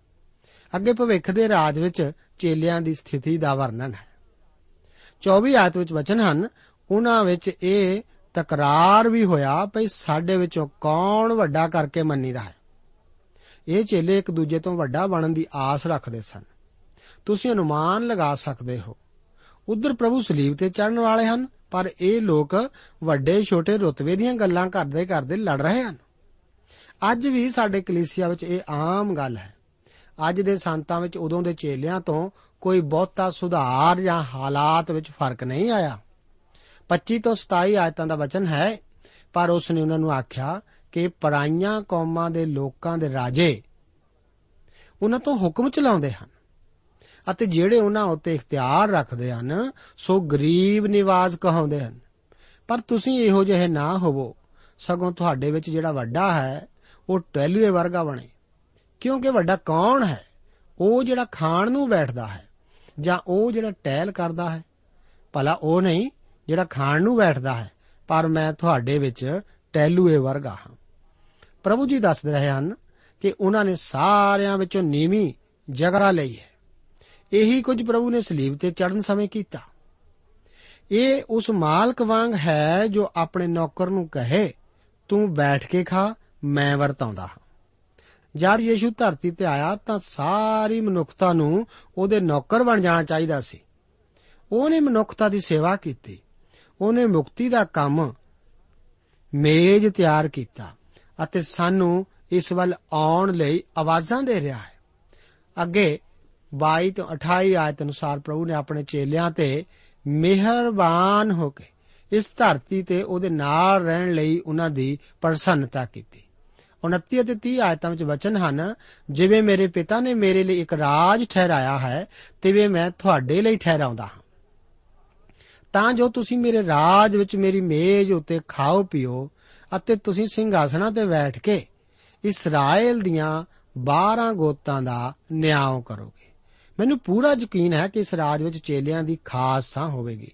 ਅੱਗੇ 0.77 0.93
ਭਵਿੱਖ 0.93 1.31
ਦੇ 1.31 1.49
ਰਾਜ 1.49 1.79
ਵਿੱਚ 1.79 2.13
ਚੇਲਿਆਂ 2.39 2.81
ਦੀ 2.81 2.95
ਸਥਿਤੀ 2.95 3.39
ਦਾ 3.39 3.55
ਵਰਣਨ 3.55 3.95
ਹੈ। 3.95 4.07
24 5.21 5.55
ਆਇਤ 5.55 5.77
ਵਿੱਚ 5.77 5.93
ਵਚਨ 5.93 6.21
ਹਨ, 6.21 6.49
ਉਹਨਾਂ 6.91 7.25
ਵਿੱਚ 7.25 7.51
ਇਹ 7.63 8.03
ਤਕਰਾਰ 8.35 9.09
ਵੀ 9.09 9.25
ਹੋਇਆ 9.25 9.67
ਭਈ 9.67 9.87
ਸਾਡੇ 9.89 10.37
ਵਿੱਚੋਂ 10.37 10.69
ਕੌਣ 10.81 11.33
ਵੱਡਾ 11.33 11.69
ਕਰਕੇ 11.69 12.03
ਮੰਨੀਦਾ 12.03 12.41
ਹੈ? 12.41 12.55
ਇਹ 13.68 13.85
ਚੇਲੇ 13.85 14.18
ਇੱਕ 14.18 14.30
ਦੂਜੇ 14.30 14.58
ਤੋਂ 14.58 14.76
ਵੱਡਾ 14.76 15.06
ਬਣਨ 15.06 15.35
ਦੀ 15.35 15.46
ਆਸ 15.54 15.87
ਰੱਖਦੇ 15.87 16.20
ਸਨ। 16.20 16.42
ਤੁਸੀਂ 17.26 17.52
ਅਨੁਮਾਨ 17.52 18.06
ਲਗਾ 18.06 18.35
ਸਕਦੇ 18.35 18.80
ਹੋ। 18.80 18.96
ਉਧਰ 19.68 19.92
ਪ੍ਰਭੂ 19.92 20.23
ਸਲੀਬ 20.23 20.56
ਤੇ 20.56 20.70
ਚੜਨ 20.70 21.00
ਵਾਲੇ 21.00 21.26
ਹਨ, 21.26 21.49
ਪਰ 21.70 21.90
ਇਹ 22.00 22.20
ਲੋਕ 22.20 22.70
ਵੱਡੇ, 23.04 23.42
ਛੋਟੇ 23.42 23.78
ਰੁਤਬੇ 23.78 24.16
ਦੀਆਂ 24.16 24.35
ਗੱਲਾਂ 24.35 24.70
ਕਰਦੇ 24.70 25.06
ਕਰਦੇ 25.06 25.37
ਲੜ 25.37 25.62
ਰਹੇ 25.62 25.82
ਹਨ। 25.82 25.96
ਅੱਜ 27.12 27.26
ਵੀ 27.26 27.50
ਸਾਡੇ 27.50 27.82
ਕਲੀਸਿਆ 27.82 28.28
ਵਿੱਚ 28.28 28.42
ਇਹ 28.42 28.61
ਆਮ 28.68 29.14
ਗੱਲ 29.14 29.37
ਹੈ। 29.37 29.54
ਅੱਜ 30.28 30.40
ਦੇ 30.40 30.56
ਸੰਤਾਂ 30.56 31.00
ਵਿੱਚ 31.00 31.16
ਉਦੋਂ 31.16 31.42
ਦੇ 31.42 31.52
ਚੇਲਿਆਂ 31.52 32.00
ਤੋਂ 32.00 32.30
ਕੋਈ 32.61 32.80
ਬਹੁਤਾ 32.80 33.30
ਸੁਧਾਰ 33.30 34.00
ਜਾਂ 34.00 34.23
ਹਾਲਾਤ 34.23 34.90
ਵਿੱਚ 34.90 35.06
ਫ਼ਰਕ 35.11 35.44
ਨਹੀਂ 35.44 35.70
ਆਇਆ। 35.70 35.99
25 36.88 37.18
ਤੋਂ 37.18 37.35
27 37.35 37.76
ਆਇਤਾਂ 37.76 38.06
ਦਾ 38.06 38.14
ਵਚਨ 38.14 38.46
ਹੈ, 38.46 38.76
ਪਰ 39.32 39.50
ਉਸ 39.50 39.70
ਨੇ 39.70 39.80
ਉਹਨਾਂ 39.80 39.99
ਨੂੰ 39.99 40.12
ਆਖਿਆ 40.12 40.61
ਕਿ 40.93 41.09
ਪਰਾਈਆਂ 41.09 41.83
ਕੌਮਾਂ 41.83 42.31
ਦੇ 42.31 42.47
ਲੋਕਾਂ 42.47 42.99
ਦੇ 42.99 43.12
ਰਾਜੇ 43.12 43.62
ਉਹਨਾਂ 45.02 45.19
ਤੋਂ 45.19 45.37
ਹੁਕਮ 45.37 45.71
ਚਲਾਉਂਦੇ 45.71 46.12
ਹਨ 46.12 46.26
ਅਤੇ 47.31 47.47
ਜਿਹੜੇ 47.47 47.81
ਉਹਨਾਂ 47.81 48.05
ਉੱਤੇ 48.05 48.35
ਇਖਤਿਆਰ 48.35 48.90
ਰੱਖਦੇ 48.90 49.33
ਹਨ, 49.33 49.73
ਸੋ 49.97 50.21
ਗਰੀਬ 50.21 50.87
ਨਿਵਾਜ਼ 50.87 51.37
ਕਹਾਉਂਦੇ 51.37 51.81
ਹਨ। 51.81 52.00
ਪਰ 52.69 52.78
ਤੁਸੀਂ 52.78 53.19
ਇਹੋ 53.19 53.45
ਜਿਹੇ 53.45 53.69
ਨਾ 53.69 53.99
ਹੋਵੋ। 53.99 54.37
ਸਗੋਂ 54.78 55.12
ਤੁਹਾਡੇ 55.12 55.50
ਵਿੱਚ 55.50 55.71
ਜਿਹੜਾ 55.71 55.93
ਵੱਡਾ 55.93 56.35
ਹੈ, 56.35 56.66
ਉਹ 57.09 57.21
ਟੈਲੂਏ 57.33 57.69
ਵਰਗਾ 57.69 58.05
ਬਣੇ। 58.05 58.28
ਕਿਉਂਕਿ 59.00 59.31
ਵੱਡਾ 59.31 59.57
ਕੌਣ 59.57 60.05
ਹੈ? 60.05 60.26
ਉਹ 60.78 61.05
ਜਿਹੜਾ 61.05 61.25
ਖਾਣ 61.25 61.71
ਨੂੰ 61.71 61.88
ਬੈਠਦਾ 61.88 62.26
ਹੈ, 62.26 62.49
ਜਾਂ 63.00 63.19
ਉਹ 63.26 63.52
ਜਿਹੜਾ 63.52 63.71
ਟਹਿਲ 63.71 64.12
ਕਰਦਾ 64.12 64.50
ਹੈ। 64.50 64.64
ਭਲਾ 65.33 65.52
ਉਹ 65.52 65.83
ਨਹੀਂ, 65.83 66.11
ਜਿਹੜਾ 66.49 66.64
ਖਾਣ 66.64 67.02
ਨੂੰ 67.02 67.16
ਬੈਠਦਾ 67.16 67.55
ਹੈ। 67.55 67.71
ਪਰ 68.09 68.26
ਮੈਂ 68.26 68.52
ਤੁਹਾਡੇ 68.52 68.99
ਵਿੱਚ 68.99 69.40
ਟੈਲੂਏ 69.76 70.16
ਵਰਗਾ 70.16 70.50
ਹਾਂ। 70.50 70.76
ਪ੍ਰਭੂ 71.62 71.87
ਜੀ 71.87 71.99
ਦੱਸ 71.99 72.26
ਰਹੇ 72.26 72.49
ਹਨ 72.49 72.75
ਕਿ 73.21 73.35
ਉਹਨਾਂ 73.40 73.64
ਨੇ 73.64 73.76
ਸਾਰਿਆਂ 73.76 74.59
ਵਿੱਚੋਂ 74.59 74.83
ਨੀਵੀਂ 74.83 75.33
ਜਗ੍ਹਾ 75.71 76.11
ਲਈ 76.11 76.38
ਹੈ। 76.38 76.50
ਇਹੀ 77.33 77.62
ਕੁਝ 77.62 77.87
ਪ੍ਰਭੂ 77.87 78.11
ਨੇ 78.11 78.21
ਸਲੀਬ 78.21 78.56
ਤੇ 78.56 78.71
ਚੜਨ 78.71 79.00
ਸਮੇਂ 79.00 79.28
ਕੀਤਾ। 79.28 79.59
ਇਹ 80.90 81.23
ਉਸ 81.30 81.50
ਮਾਲਕ 81.50 82.02
ਵਾਂਗ 82.02 82.35
ਹੈ 82.35 82.87
ਜੋ 82.87 83.12
ਆਪਣੇ 83.16 83.47
ਨੌਕਰ 83.47 83.87
ਨੂੰ 83.90 84.09
ਕਹੇ, 84.09 84.52
ਤੂੰ 85.09 85.35
ਬੈਠ 85.35 85.66
ਕੇ 85.66 85.85
ਖਾ, 85.85 86.14
ਮੈਂ 86.45 86.76
ਵਰਤਾਉਂਦਾ 86.76 87.23
ਹਾਂ। 87.23 87.38
ਜਦ 88.37 88.61
ਯੀਸ਼ੂ 88.61 88.90
ਧਰਤੀ 88.99 89.30
ਤੇ 89.30 89.45
ਆਇਆ 89.45 89.76
ਤਾਂ 89.76 89.99
ਸਾਰੀ 89.99 90.80
ਮਨੁੱਖਤਾ 90.80 91.33
ਨੂੰ 91.33 91.66
ਉਹਦੇ 91.99 92.21
ਨੌਕਰ 92.21 92.62
ਬਣ 92.62 92.80
ਜਾਣਾ 92.80 93.02
ਚਾਹੀਦਾ 93.02 93.40
ਸੀ। 93.40 93.61
ਉਹਨੇ 94.52 94.80
ਮਨੁੱਖਤਾ 94.80 95.28
ਦੀ 95.28 95.40
ਸੇਵਾ 95.40 95.76
ਕੀਤੀ। 95.76 96.23
ਉਹਨੇ 96.80 97.06
ਮੁਕਤੀ 97.06 97.49
ਦਾ 97.49 97.64
ਕੰਮ 97.64 98.14
ਮੇਜ਼ 99.37 99.87
ਤਿਆਰ 99.88 100.28
ਕੀਤਾ 100.28 100.73
ਅਤੇ 101.23 101.43
ਸਾਨੂੰ 101.43 102.07
ਇਸ 102.33 102.52
ਵੱਲ 102.52 102.75
ਆਉਣ 102.93 103.33
ਲਈ 103.33 103.62
ਆਵਾਜ਼ਾਂ 103.78 104.23
ਦੇ 104.23 104.40
ਰਿਹਾ 104.40 104.59
ਹੈ। 104.59 104.73
ਅੱਗੇ 105.62 105.99
22 106.55 106.90
ਤੋਂ 106.90 107.07
28 107.14 107.55
ਆਇਤ 107.55 107.83
ਅਨੁਸਾਰ 107.83 108.19
ਪ੍ਰਭੂ 108.19 108.45
ਨੇ 108.45 108.55
ਆਪਣੇ 108.55 108.85
ਚੇਲਿਆਂ 108.85 109.31
ਤੇ 109.31 109.64
ਮਿਹਰਬਾਨ 110.07 111.31
ਹੋ 111.31 111.50
ਕੇ 111.50 111.64
ਇਸ 112.12 112.25
ਧਰਤੀ 112.37 112.83
ਤੇ 112.83 113.02
ਉਹਦੇ 113.02 113.31
ਨਾਲ 113.31 113.83
ਰਹਿਣ 113.83 114.12
ਲਈ 114.12 114.38
ਉਹਨਾਂ 114.38 114.71
ਦੀ 114.71 114.99
ਪ੍ਰਸੰਨਤਾ 115.21 115.85
ਕੀਤੀ। 115.85 116.23
29 116.85 117.21
ਅਤੇ 117.21 117.35
30 117.35 117.59
ਆਇਤਾਂ 117.59 117.90
ਵਿੱਚ 117.90 118.02
ਵਚਨ 118.02 118.37
ਹਨ, 118.37 118.75
ਜਿਵੇਂ 119.11 119.43
ਮੇਰੇ 119.43 119.66
ਪਿਤਾ 119.66 120.00
ਨੇ 120.00 120.14
ਮੇਰੇ 120.14 120.45
ਲਈ 120.45 120.61
ਇੱਕ 120.61 120.73
ਰਾਜ 120.73 121.25
ਠਹਿਰਾਇਆ 121.31 121.78
ਹੈ, 121.78 122.07
ਤਿਵੇਂ 122.43 122.69
ਮੈਂ 122.69 122.90
ਤੁਹਾਡੇ 122.90 123.43
ਲਈ 123.43 123.57
ਠਹਿਰਾਉਂਦਾ 123.57 124.02
ਹਾਂ। 124.02 124.25
ਤਾਂ 125.76 125.92
ਜੋ 125.92 126.09
ਤੁਸੀਂ 126.09 126.38
ਮੇਰੇ 126.38 126.66
ਰਾਜ 126.66 127.16
ਵਿੱਚ 127.16 127.37
ਮੇਰੀ 127.37 127.61
ਮੇਜ਼ 127.61 128.12
ਉੱਤੇ 128.12 128.40
ਖਾਓ 128.49 128.83
ਪੀਓ 128.83 129.30
ਅਤੇ 129.76 129.97
ਤੁਸੀਂ 129.97 130.26
ਸਿੰਘਾਸਣਾ 130.26 130.90
ਤੇ 130.90 131.04
ਬੈਠ 131.04 131.38
ਕੇ 131.38 131.66
ਇਸਰਾਇਲ 132.25 133.00
ਦੀਆਂ 133.00 133.45
12 133.78 134.33
ਗੋਤਾਂ 134.33 134.83
ਦਾ 134.83 135.14
ਨਿਆਂ 135.33 135.83
ਕਰੋਗੇ। 135.83 136.33
ਮੈਨੂੰ 136.80 136.99
ਪੂਰਾ 136.99 137.33
ਯਕੀਨ 137.33 137.73
ਹੈ 137.73 137.88
ਕਿ 137.88 138.00
ਇਸ 138.00 138.14
ਰਾਜ 138.14 138.42
ਵਿੱਚ 138.42 138.59
ਚੇਲਿਆਂ 138.59 139.02
ਦੀ 139.02 139.18
ਖਾਸ 139.25 139.73
ਥਾਂ 139.73 139.88
ਹੋਵੇਗੀ। 139.88 140.30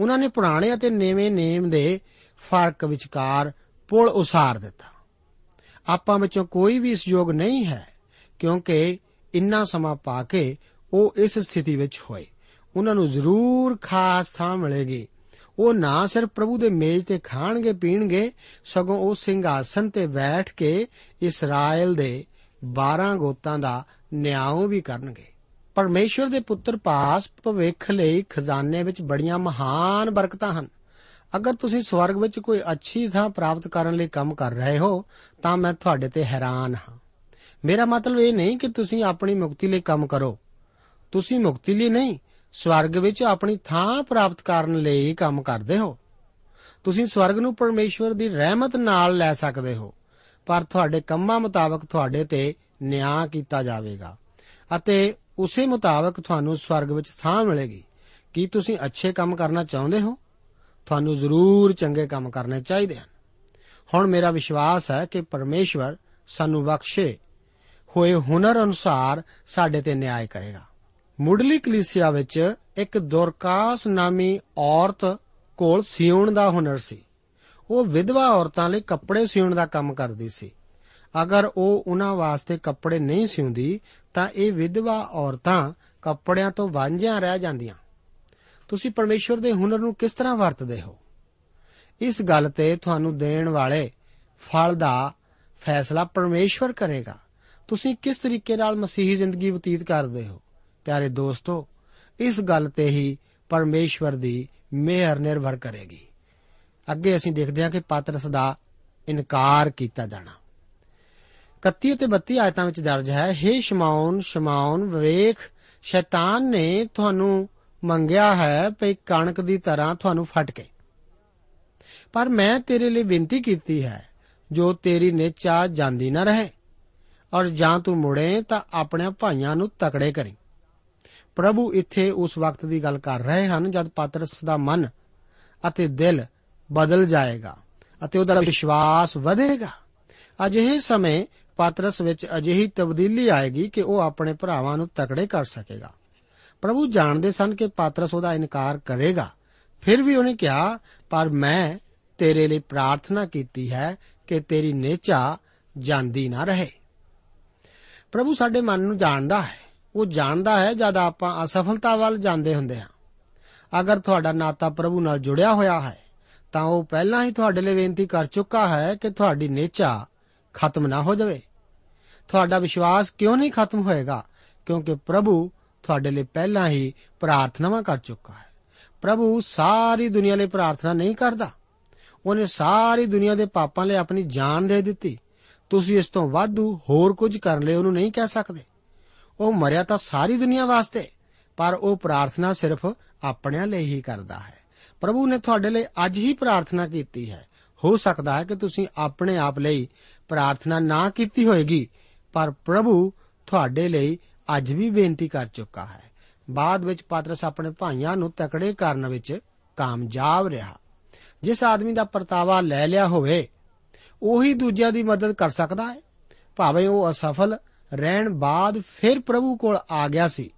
ਉਹਨਾਂ 0.00 0.18
ਨੇ 0.18 0.28
ਪੁਰਾਣੇ 0.28 0.74
ਅਤੇ 0.74 0.90
ਨਵੇਂ 0.90 1.30
ਨੇਮ 1.30 1.70
ਦੇ 1.70 2.00
ਫ਼ਰਕ 2.36 2.84
ਵਿਚਕਾਰ 2.84 3.52
ਪੁਲ 3.88 4.08
ਉਸਾਰ 4.08 4.58
ਦਿੱਤਾ। 4.58 4.90
ਆਪਾਂ 5.88 6.18
ਵਿੱਚੋਂ 6.18 6.44
ਕੋਈ 6.44 6.78
ਵੀ 6.78 6.90
ਇਸ 6.90 7.08
ਯੋਗ 7.08 7.30
ਨਹੀਂ 7.30 7.66
ਹੈ, 7.66 7.88
ਕਿਉਂਕਿ 8.38 8.98
ਇੰਨਾ 9.34 9.64
ਸਮਾਂ 9.64 9.96
ਪਾ 9.96 10.22
ਕੇ 10.22 10.56
ਉਹ 10.92 11.14
ਇਸ 11.16 11.38
ਸਥਿਤੀ 11.38 11.76
ਵਿੱਚ 11.76 12.02
ਹੋਏ। 12.10 12.26
ਉਹਨਾਂ 12.76 12.94
ਨੂੰ 12.94 13.06
ਜ਼ਰੂਰ 13.06 13.78
ਖਾਸ 13.82 14.32
ਥਾਂ 14.32 14.56
ਮਿਲੇਗੀ। 14.56 15.08
ਉਹ 15.58 15.74
ਨਾ 15.74 16.06
ਸਿਰਫ 16.06 16.28
ਪ੍ਰਭੂ 16.28 16.58
ਦੇ 16.58 16.68
ਮੇਜ਼ 16.68 17.06
ਤੇ 17.06 17.18
ਖਾਣਗੇ, 17.18 17.72
ਪੀਣਗੇ, 17.72 18.32
ਸਗੋਂ 18.64 18.98
ਉਹ 18.98 19.14
ਸਿੰਘਾਸਨ 19.14 19.90
ਤੇ 19.90 20.06
ਬੈਠ 20.06 20.54
ਕੇ 20.54 20.86
ਇਸਰਾਇਲ 21.22 21.94
ਦੇ 21.94 22.24
12 22.64 23.16
ਗੋਤਾਂ 23.16 23.58
ਦਾ 23.58 23.84
ਨਿਆਂ 24.14 24.56
ਵੀ 24.56 24.80
ਕਰਨਗੇ। 24.80 25.24
ਪਰਮੇਸ਼ਵਰ 25.74 26.26
ਦੇ 26.26 26.40
ਪੁੱਤਰ 26.40 26.76
ਪਾਸ 26.76 27.28
ਭਵਿੱਖ 27.44 27.90
ਲਈ 27.90 28.24
ਖਜ਼ਾਨੇ 28.30 28.82
ਵਿੱਚ 28.82 29.02
ਬੜੀਆਂ 29.02 29.38
ਮਹਾਨ 29.38 30.10
ਬਰਕਤਾਂ 30.10 30.52
ਹਨ। 30.52 30.68
ਅਗਰ 31.36 31.54
ਤੁਸੀਂ 31.54 31.82
ਸਵਰਗ 31.82 32.16
ਵਿੱਚ 32.16 32.38
ਕੋਈ 32.38 32.60
ਅੱਛੀ 32.72 33.08
ਥਾਂ 33.08 33.30
ਪ੍ਰਾਪਤ 33.30 33.68
ਕਰਨ 33.68 33.94
ਲਈ 33.94 34.08
ਕੰਮ 34.08 34.34
ਕਰ 34.34 34.52
ਰਹੇ 34.52 34.78
ਹੋ, 34.78 35.04
ਤਾਂ 35.42 35.56
ਮੈਂ 35.56 35.74
ਤੁਹਾਡੇ 35.74 36.08
ਤੇ 36.08 36.24
ਹੈਰਾਨ 36.24 36.74
ਹਾਂ। 36.74 36.96
ਮੇਰਾ 37.64 37.84
ਮਤਲਬ 37.84 38.20
ਇਹ 38.20 38.34
ਨਹੀਂ 38.34 38.58
ਕਿ 38.58 38.68
ਤੁਸੀਂ 38.68 39.04
ਆਪਣੀ 39.04 39.34
ਮੁਕਤੀ 39.34 39.66
ਲਈ 39.66 39.80
ਕੰਮ 39.80 40.06
ਕਰੋ। 40.06 40.38
ਤੁਸੀਂ 41.12 41.40
ਮੁਕਤੀ 41.40 41.74
ਲਈ 41.74 41.88
ਨਹੀਂ 41.88 42.18
ਸਵਰਗ 42.52 42.96
ਵਿੱਚ 42.96 43.22
ਆਪਣੀ 43.22 43.56
ਥਾਂ 43.56 44.02
ਪ੍ਰਾਪਤ 44.02 44.42
ਕਰਨ 44.42 44.76
ਲਈ 44.76 45.14
ਕੰਮ 45.14 45.42
ਕਰਦੇ 45.42 45.78
ਹੋ। 45.78 45.98
ਤੁਸੀਂ 46.84 47.06
ਸਵਰਗ 47.06 47.38
ਨੂੰ 47.38 47.54
ਪਰਮੇਸ਼ਵਰ 47.54 48.12
ਦੀ 48.12 48.28
ਰਹਿਮਤ 48.28 48.76
ਨਾਲ 48.76 49.16
ਲੈ 49.16 49.32
ਸਕਦੇ 49.32 49.74
ਹੋ, 49.74 49.94
ਪਰ 50.46 50.64
ਤੁਹਾਡੇ 50.64 51.00
ਕੰਮਾਂ 51.00 51.40
ਮੁਤਾਬਕ 51.40 51.84
ਤੁਹਾਡੇ 51.84 52.24
ਤੇ 52.24 52.54
ਨਿਆਂ 52.82 53.26
ਕੀਤਾ 53.26 53.62
ਜਾਵੇਗਾ 53.62 54.16
ਅਤੇ 54.76 55.14
ਉਸੇ 55.38 55.66
ਮੁਤਾਬਕ 55.66 56.20
ਤੁਹਾਨੂੰ 56.20 56.56
ਸਵਰਗ 56.56 56.92
ਵਿੱਚ 56.92 57.08
ਥਾਂ 57.20 57.44
ਮਿਲੇਗੀ। 57.44 57.84
ਕੀ 58.32 58.46
ਤੁਸੀਂ 58.46 58.78
ਅੱਛੇ 58.84 59.12
ਕੰਮ 59.12 59.36
ਕਰਨਾ 59.36 59.64
ਚਾਹੁੰਦੇ 59.64 60.00
ਹੋ? 60.00 60.16
ਤੁਹਾਨੂੰ 60.86 61.16
ਜ਼ਰੂਰ 61.16 61.72
ਚੰਗੇ 61.72 62.06
ਕੰਮ 62.06 62.30
ਕਰਨੇ 62.30 62.60
ਚਾਹੀਦੇ 62.60 62.96
ਹਨ। 62.96 63.08
ਹੁਣ 63.94 64.06
ਮੇਰਾ 64.06 64.30
ਵਿਸ਼ਵਾਸ 64.30 64.90
ਹੈ 64.90 65.04
ਕਿ 65.04 65.20
ਪਰਮੇਸ਼ਵਰ 65.20 65.96
ਸਾਨੂੰ 66.28 66.64
ਬਖਸ਼ੇ, 66.64 67.18
ਹੋਏ 67.96 68.14
ਹੁਨਰ 68.14 68.62
ਅਨੁਸਾਰ 68.62 69.22
ਸਾਡੇ 69.46 69.82
ਤੇ 69.82 69.94
ਨਿਆਂ 69.94 70.26
ਕਰੇਗਾ। 70.26 70.62
ਮੁੱਢਲੀ 71.20 71.58
ਕਲੀਸਿਆ 71.58 72.10
ਵਿੱਚ 72.10 72.54
ਇੱਕ 72.76 72.98
ਦੁਰਕਾਸ 72.98 73.86
ਨਾਮੀ 73.86 74.40
ਔਰਤ 74.58 75.18
ਕੋਲ 75.56 75.82
ਸਿਉਣ 75.82 76.32
ਦਾ 76.32 76.50
ਹੁਨਰ 76.50 76.78
ਸੀ। 76.78 77.04
ਉਹ 77.70 77.86
ਵਿਧਵਾ 77.86 78.28
ਔਰਤਾਂ 78.28 78.68
ਲਈ 78.68 78.80
ਕੱਪੜੇ 78.80 79.26
ਸਿਉਣ 79.26 79.54
ਦਾ 79.54 79.66
ਕੰਮ 79.66 79.94
ਕਰਦੀ 79.94 80.28
ਸੀ। 80.28 80.50
ਅਗਰ 81.22 81.50
ਉਹ 81.56 81.84
ਉਹਨਾਂ 81.86 82.14
ਵਾਸਤੇ 82.14 82.58
ਕੱਪੜੇ 82.58 82.98
ਨਹੀਂ 82.98 83.26
ਸਿਉਂਦੀ, 83.26 83.80
ਤਾਂ 84.14 84.28
ਇਹ 84.34 84.52
ਵਿਧਵਾ 84.52 85.08
ਔਰਤਾਂ 85.12 85.72
ਕੱਪੜਿਆਂ 86.02 86.50
ਤੋਂ 86.50 86.68
ਵਾਂਝੀਆਂ 86.68 87.20
ਰਹਿ 87.20 87.38
ਜਾਂਦੀਆਂ। 87.38 87.74
ਤੁਸੀਂ 88.68 88.90
ਪਰਮੇਸ਼ਵਰ 88.90 89.40
ਦੇ 89.40 89.52
ਹੁਨਰ 89.52 89.78
ਨੂੰ 89.78 89.94
ਕਿਸ 89.94 90.14
ਤਰ੍ਹਾਂ 90.14 90.36
ਵਰਤਦੇ 90.36 90.80
ਹੋ? 90.80 90.98
ਇਸ 92.00 92.22
ਗੱਲ 92.22 92.50
ਤੇ 92.50 92.76
ਤੁਹਾਨੂੰ 92.76 93.18
ਦੇਣ 93.18 93.48
ਵਾਲੇ 93.48 93.90
ਫਲ 94.40 94.74
ਦਾ 94.74 95.12
ਫੈਸਲਾ 95.60 96.04
ਪਰਮੇਸ਼ਵਰ 96.04 96.72
ਕਰੇਗਾ। 96.72 97.18
ਤੁਸੀਂ 97.68 97.96
ਕਿਸ 98.02 98.18
ਤਰੀਕੇ 98.18 98.56
ਨਾਲ 98.56 98.76
ਮਸੀਹੀ 98.76 99.16
ਜ਼ਿੰਦਗੀ 99.16 99.50
ਬਤੀਤ 99.50 99.82
ਕਰਦੇ 99.82 100.28
ਹੋ? 100.28 100.40
ਪਿਆਰੇ 100.84 101.08
ਦੋਸਤੋ, 101.08 101.66
ਇਸ 102.20 102.40
ਗੱਲ 102.40 102.70
ਤੇ 102.70 102.88
ਹੀ 102.88 103.18
ਪਰਮੇਸ਼ਵਰ 103.48 104.12
ਦੀ 104.12 104.48
ਮਿਹਰ 104.72 105.18
ਨਿਰਭਰ 105.18 105.56
ਕਰੇਗੀ। 105.56 106.06
ਅੱਗੇ 106.92 107.16
ਅਸੀਂ 107.16 107.32
ਦੇਖਦੇ 107.32 107.62
ਹਾਂ 107.62 107.70
ਕਿ 107.70 107.80
ਪਾਤਰਸ 107.80 108.26
ਦਾ 108.26 108.58
ਇਨਕਾਰ 109.08 109.70
ਕੀਤਾ 109.70 110.06
ਜਾਣਾ। 110.06 110.30
31 111.62 111.94
ਅਤੇ 111.94 112.06
32 112.06 112.38
ਆਇਤਾਂ 112.38 112.66
ਵਿੱਚ 112.66 112.80
ਦਰਜ 112.80 113.10
ਹੈ 113.10 113.36
हे 113.44 113.60
ਸ਼ਮਾਉਨ 113.60 114.20
ਸ਼ਮਾਉਨ 114.20 114.84
ਵੇਖ 114.84 115.36
ਸ਼ੈਤਾਨ 115.82 116.50
ਨੇ 116.50 116.86
ਤੁਹਾਨੂੰ 116.94 117.48
ਮੰਗਿਆ 117.84 118.34
ਹੈ 118.34 118.70
ਭਈ 118.70 118.94
ਕਣਕ 118.94 119.40
ਦੀ 119.40 119.58
ਤਰ੍ਹਾਂ 119.58 119.94
ਤੁਹਾਨੂੰ 119.94 120.24
ਫਟ 120.24 120.50
ਕੇ। 120.50 120.64
ਪਰ 122.12 122.28
ਮੈਂ 122.28 122.60
ਤੇਰੇ 122.60 122.90
ਲਈ 122.90 123.02
ਬੇਨਤੀ 123.02 123.42
ਕੀਤੀ 123.42 123.84
ਹੈ, 123.84 124.08
ਜੋ 124.52 124.72
ਤੇਰੀ 124.72 125.10
ਨਿਚਾ 125.10 125.66
ਜਾਂਦੀ 125.66 126.10
ਨਾ 126.10 126.22
ਰਹੇ, 126.22 126.50
ਔਰ 127.32 127.46
ਜਾਂ 127.46 127.80
ਤੂੰ 127.80 127.96
ਮੁੜੇ 127.96 128.42
ਤਾਂ 128.42 128.60
ਆਪਣੇ 128.72 129.10
ਭਾਈਆਂ 129.10 129.56
ਨੂੰ 129.56 129.70
ਤਕੜੇ 129.78 130.12
ਕਰੀ। 130.12 130.34
ਪ੍ਰਭੂ 131.36 131.74
ਇੱਥੇ 131.74 132.10
ਉਸ 132.10 132.38
ਵਕਤ 132.38 132.64
ਦੀ 132.64 132.82
ਗੱਲ 132.82 132.98
ਕਰ 132.98 133.20
ਰਹੇ 133.20 133.46
ਹਨ 133.46 133.70
ਜਦ 133.70 133.88
ਪਾਤਰਸ 133.88 134.44
ਦਾ 134.44 134.56
ਮਨ 134.56 134.88
ਅਤੇ 135.68 135.88
ਦਿਲ 135.88 136.24
ਬਦਲ 136.72 137.06
ਜਾਏਗਾ 137.06 137.56
ਅਤੇ 138.04 138.18
ਉਹਦਾ 138.18 138.40
ਵਿਸ਼ਵਾਸ 138.40 139.16
ਵਧੇਗਾ। 139.16 139.68
ਅਜਿਹੇ 140.46 140.80
ਸਮੇਂ 140.80 141.26
ਪਾਤਰਸ 141.56 142.00
ਵਿੱਚ 142.00 142.26
ਅਜਿਹੀ 142.36 142.66
ਤਬਦੀਲੀ 142.66 143.28
ਆਏਗੀ 143.28 143.68
ਕਿ 143.68 143.82
ਉਹ 143.82 143.98
ਆਪਣੇ 143.98 144.32
ਭਰਾਵਾਂ 144.32 144.76
ਨੂੰ 144.76 144.88
ਤਕੜੇ 144.94 145.26
ਕਰ 145.26 145.44
ਸਕੇਗਾ। 145.44 145.90
ਪ੍ਰਭੂ 146.62 146.86
ਜਾਣਦੇ 146.86 147.30
ਸਨ 147.30 147.54
ਕਿ 147.54 147.66
ਪਾਤਰਸ 147.66 148.14
ਉਹਦਾ 148.14 148.34
ਇਨਕਾਰ 148.34 148.78
ਕਰੇਗਾ। 148.78 149.30
ਫਿਰ 149.80 150.02
ਵੀ 150.02 150.16
ਉਹਨੇ 150.16 150.36
ਕਿਹਾ, 150.36 150.78
ਪਰ 151.10 151.28
ਮੈਂ 151.28 151.78
ਤੇਰੇ 152.18 152.48
ਲਈ 152.48 152.58
ਪ੍ਰਾਰਥਨਾ 152.58 153.26
ਕੀਤੀ 153.26 153.72
ਹੈ 153.72 153.96
ਕਿ 154.26 154.40
ਤੇਰੀ 154.40 154.72
ਨੇਚਾ 154.72 155.36
ਜਾਂਦੀ 155.78 156.28
ਨਾ 156.28 156.44
ਰਹੇ। 156.44 156.70
ਪ੍ਰਭੂ 158.12 158.34
ਸਾਡੇ 158.34 158.60
ਮਨ 158.60 158.80
ਨੂੰ 158.80 158.96
ਜਾਣਦਾ 158.96 159.42
ਹੈ। 159.42 159.61
ਉਹ 159.96 160.06
ਜਾਣਦਾ 160.06 160.60
ਹੈ 160.60 160.74
ਜਦ 160.74 160.96
ਆਪਾਂ 160.96 161.44
ਅਸਫਲਤਾ 161.44 161.96
ਵੱਲ 161.96 162.18
ਜਾਂਦੇ 162.18 162.54
ਹੁੰਦੇ 162.54 162.80
ਹਾਂ। 162.80 162.86
ਅਗਰ 163.80 163.98
ਤੁਹਾਡਾ 163.98 164.32
ਨਾਤਾ 164.32 164.70
ਪ੍ਰਭੂ 164.70 165.00
ਨਾਲ 165.00 165.18
ਜੁੜਿਆ 165.18 165.54
ਹੋਇਆ 165.54 165.80
ਹੈ, 165.80 165.98
ਤਾਂ 166.52 166.62
ਉਹ 166.62 166.84
ਪਹਿਲਾਂ 166.84 167.24
ਹੀ 167.24 167.32
ਤੁਹਾਡੇ 167.32 167.60
ਲਈ 167.60 167.74
ਬੇਨਤੀ 167.74 168.06
ਕਰ 168.06 168.24
ਚੁੱਕਾ 168.24 168.68
ਹੈ 168.68 168.94
ਕਿ 168.94 169.10
ਤੁਹਾਡੀ 169.10 169.48
ਨੇਚਾ 169.48 170.06
ਖਤਮ 170.54 170.86
ਨਾ 170.86 171.02
ਹੋ 171.02 171.14
ਜਾਵੇ। 171.14 171.42
ਤੁਹਾਡਾ 172.28 172.58
ਵਿਸ਼ਵਾਸ 172.58 173.10
ਕਿਉਂ 173.10 173.36
ਨਹੀਂ 173.36 173.52
ਖਤਮ 173.52 173.82
ਹੋਏਗਾ? 173.82 174.24
ਕਿਉਂਕਿ 174.66 174.94
ਪ੍ਰਭੂ 174.94 175.50
ਤੁਹਾਡੇ 175.82 176.10
ਲਈ 176.10 176.22
ਪਹਿਲਾਂ 176.22 176.68
ਹੀ 176.68 176.92
ਪ੍ਰਾਰਥਨਾਵਾਂ 177.20 177.82
ਕਰ 177.82 177.98
ਚੁੱਕਾ 177.98 178.32
ਹੈ। 178.32 178.46
ਪ੍ਰਭੂ 179.02 179.40
ਸਾਰੀ 179.40 180.08
ਦੁਨੀਆ 180.08 180.36
ਲਈ 180.36 180.46
ਪ੍ਰਾਰਥਨਾ 180.46 180.92
ਨਹੀਂ 180.92 181.14
ਕਰਦਾ। 181.14 181.50
ਉਹਨੇ 182.26 182.44
ਸਾਰੀ 182.44 183.06
ਦੁਨੀਆ 183.06 183.34
ਦੇ 183.34 183.46
ਪਾਪਾਂ 183.46 183.86
ਲਈ 183.86 183.94
ਆਪਣੀ 183.94 184.22
ਜਾਨ 184.22 184.66
ਦੇ 184.66 184.82
ਦਿੱਤੀ। 184.82 185.18
ਤੁਸੀਂ 185.70 185.98
ਇਸ 185.98 186.06
ਤੋਂ 186.06 186.30
ਵਾਧੂ 186.30 186.80
ਹੋਰ 186.90 187.12
ਕੁਝ 187.12 187.38
ਕਰਨ 187.38 187.62
ਲਈ 187.62 187.74
ਉਹਨੂੰ 187.74 187.92
ਨਹੀਂ 187.92 188.12
ਕਹਿ 188.12 188.26
ਸਕਦੇ। 188.26 188.60
ਉਹ 189.42 189.52
ਮਰਿਆ 189.52 189.82
ਤਾਂ 189.82 189.98
ਸਾਰੀ 189.98 190.36
ਦੁਨੀਆ 190.36 190.66
ਵਾਸਤੇ, 190.66 191.08
ਪਰ 191.56 191.74
ਉਹ 191.74 191.96
ਪ੍ਰਾਰਥਨਾ 191.96 192.52
ਸਿਰਫ 192.52 192.86
ਆਪਣਿਆਂ 193.22 193.66
ਲਈ 193.66 193.94
ਹੀ 193.94 194.02
ਕਰਦਾ 194.02 194.38
ਹੈ। 194.38 194.58
ਪ੍ਰਭੂ 195.00 195.26
ਨੇ 195.26 195.38
ਤੁਹਾਡੇ 195.38 195.70
ਲਈ 195.70 195.84
ਅੱਜ 195.84 196.18
ਹੀ 196.18 196.32
ਪ੍ਰਾਰਥਨਾ 196.32 196.86
ਕੀਤੀ 196.86 197.30
ਹੈ। 197.30 197.48
ਹੋ 197.84 197.96
ਸਕਦਾ 197.96 198.38
ਹੈ 198.38 198.44
ਕਿ 198.44 198.54
ਤੁਸੀਂ 198.54 198.86
ਆਪਣੇ 198.96 199.36
ਆਪ 199.36 199.58
ਲਈ 199.58 199.88
ਪ੍ਰਾਰਥਨਾ 200.28 200.78
ਨਾ 200.78 201.10
ਕੀਤੀ 201.10 201.46
ਹੋਏਗੀ, 201.46 201.88
ਪਰ 202.32 202.50
ਪ੍ਰਭੂ 202.50 203.12
ਤੁਹਾਡੇ 203.46 203.88
ਲਈ 203.88 204.18
ਅੱਜ 204.56 204.72
ਵੀ 204.72 204.90
ਬੇਨਤੀ 204.90 205.28
ਕਰ 205.28 205.46
ਚੁੱਕਾ 205.46 205.86
ਹੈ। 205.86 206.02
ਬਾਅਦ 206.50 206.84
ਵਿੱਚ 206.84 207.02
ਪਾਤਰਸ 207.02 207.44
ਆਪਣੇ 207.44 207.70
ਭਾਈਆਂ 207.70 208.16
ਨੂੰ 208.16 208.32
ਤਕੜੇ 208.36 208.72
ਕਰਨ 208.72 209.06
ਵਿੱਚ 209.06 209.38
ਕਾਮਯਾਬ 209.76 210.46
ਰਿਹਾ। 210.46 210.78
ਜਿਸ 211.42 211.64
ਆਦਮੀ 211.64 211.92
ਦਾ 211.92 212.04
ਪਰਤਾਵਾ 212.04 212.60
ਲੈ 212.60 212.86
ਲਿਆ 212.86 213.08
ਹੋਵੇ, 213.08 213.48
ਉਹੀ 214.22 214.54
ਦੂਜਿਆਂ 214.54 214.92
ਦੀ 214.92 215.02
ਮਦਦ 215.02 215.32
ਕਰ 215.32 215.48
ਸਕਦਾ 215.48 215.92
ਹੈ। 215.92 216.00
ਭਾਵੇਂ 216.56 216.88
ਉਹ 216.88 217.10
ਅਸਫਲ 217.10 217.58
ਰਹਿਣ 217.94 218.28
ਬਾਅਦ 218.28 218.82
ਫਿਰ 218.86 219.20
ਪ੍ਰਭੂ 219.20 219.56
ਕੋਲ 219.56 219.78
ਆ 219.90 220.08
ਗਿਆ 220.08 220.28
ਸੀ। 220.28 220.50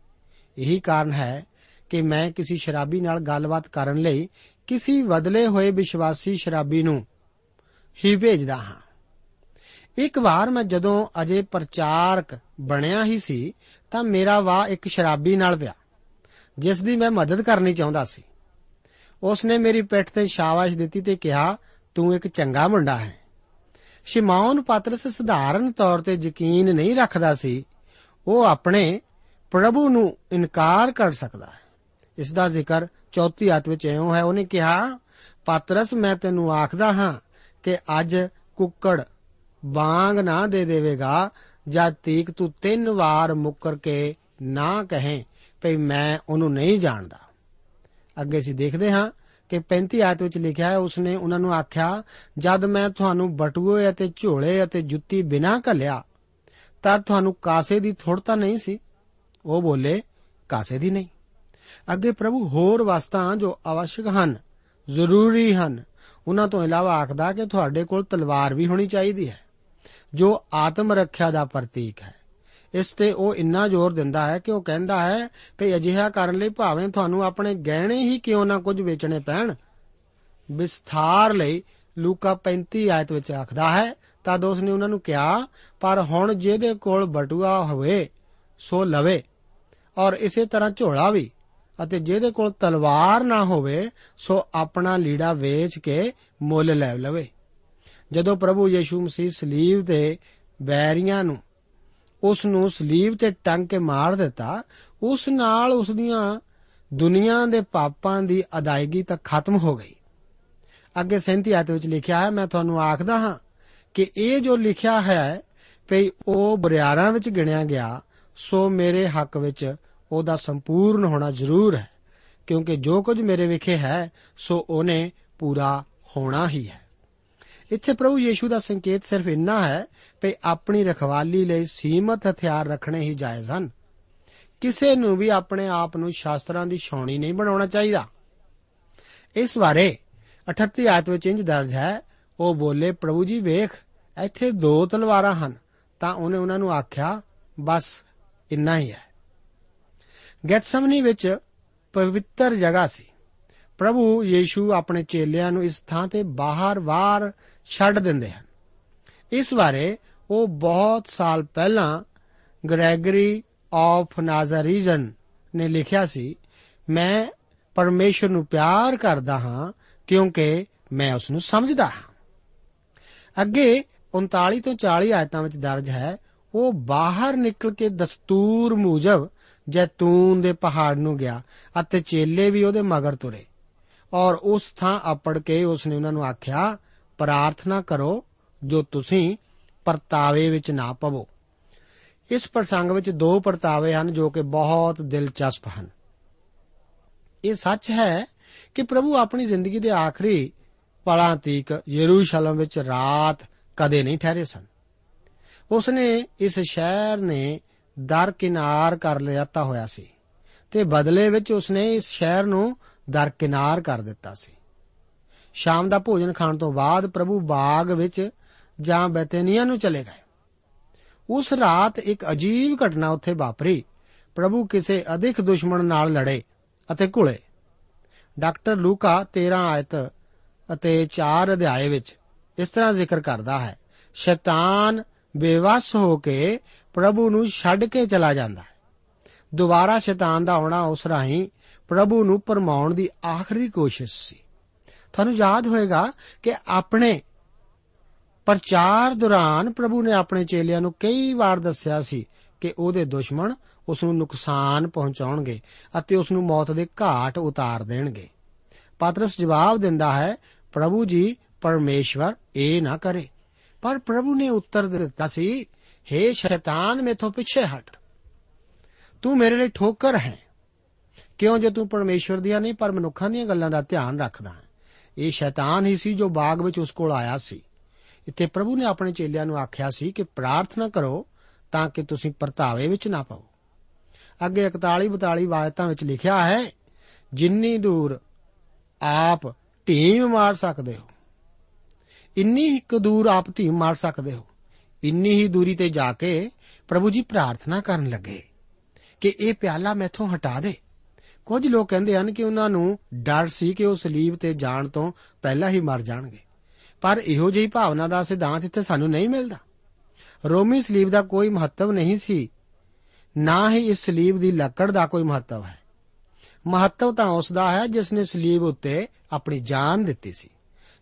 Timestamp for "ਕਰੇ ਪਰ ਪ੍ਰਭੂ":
262.97-264.35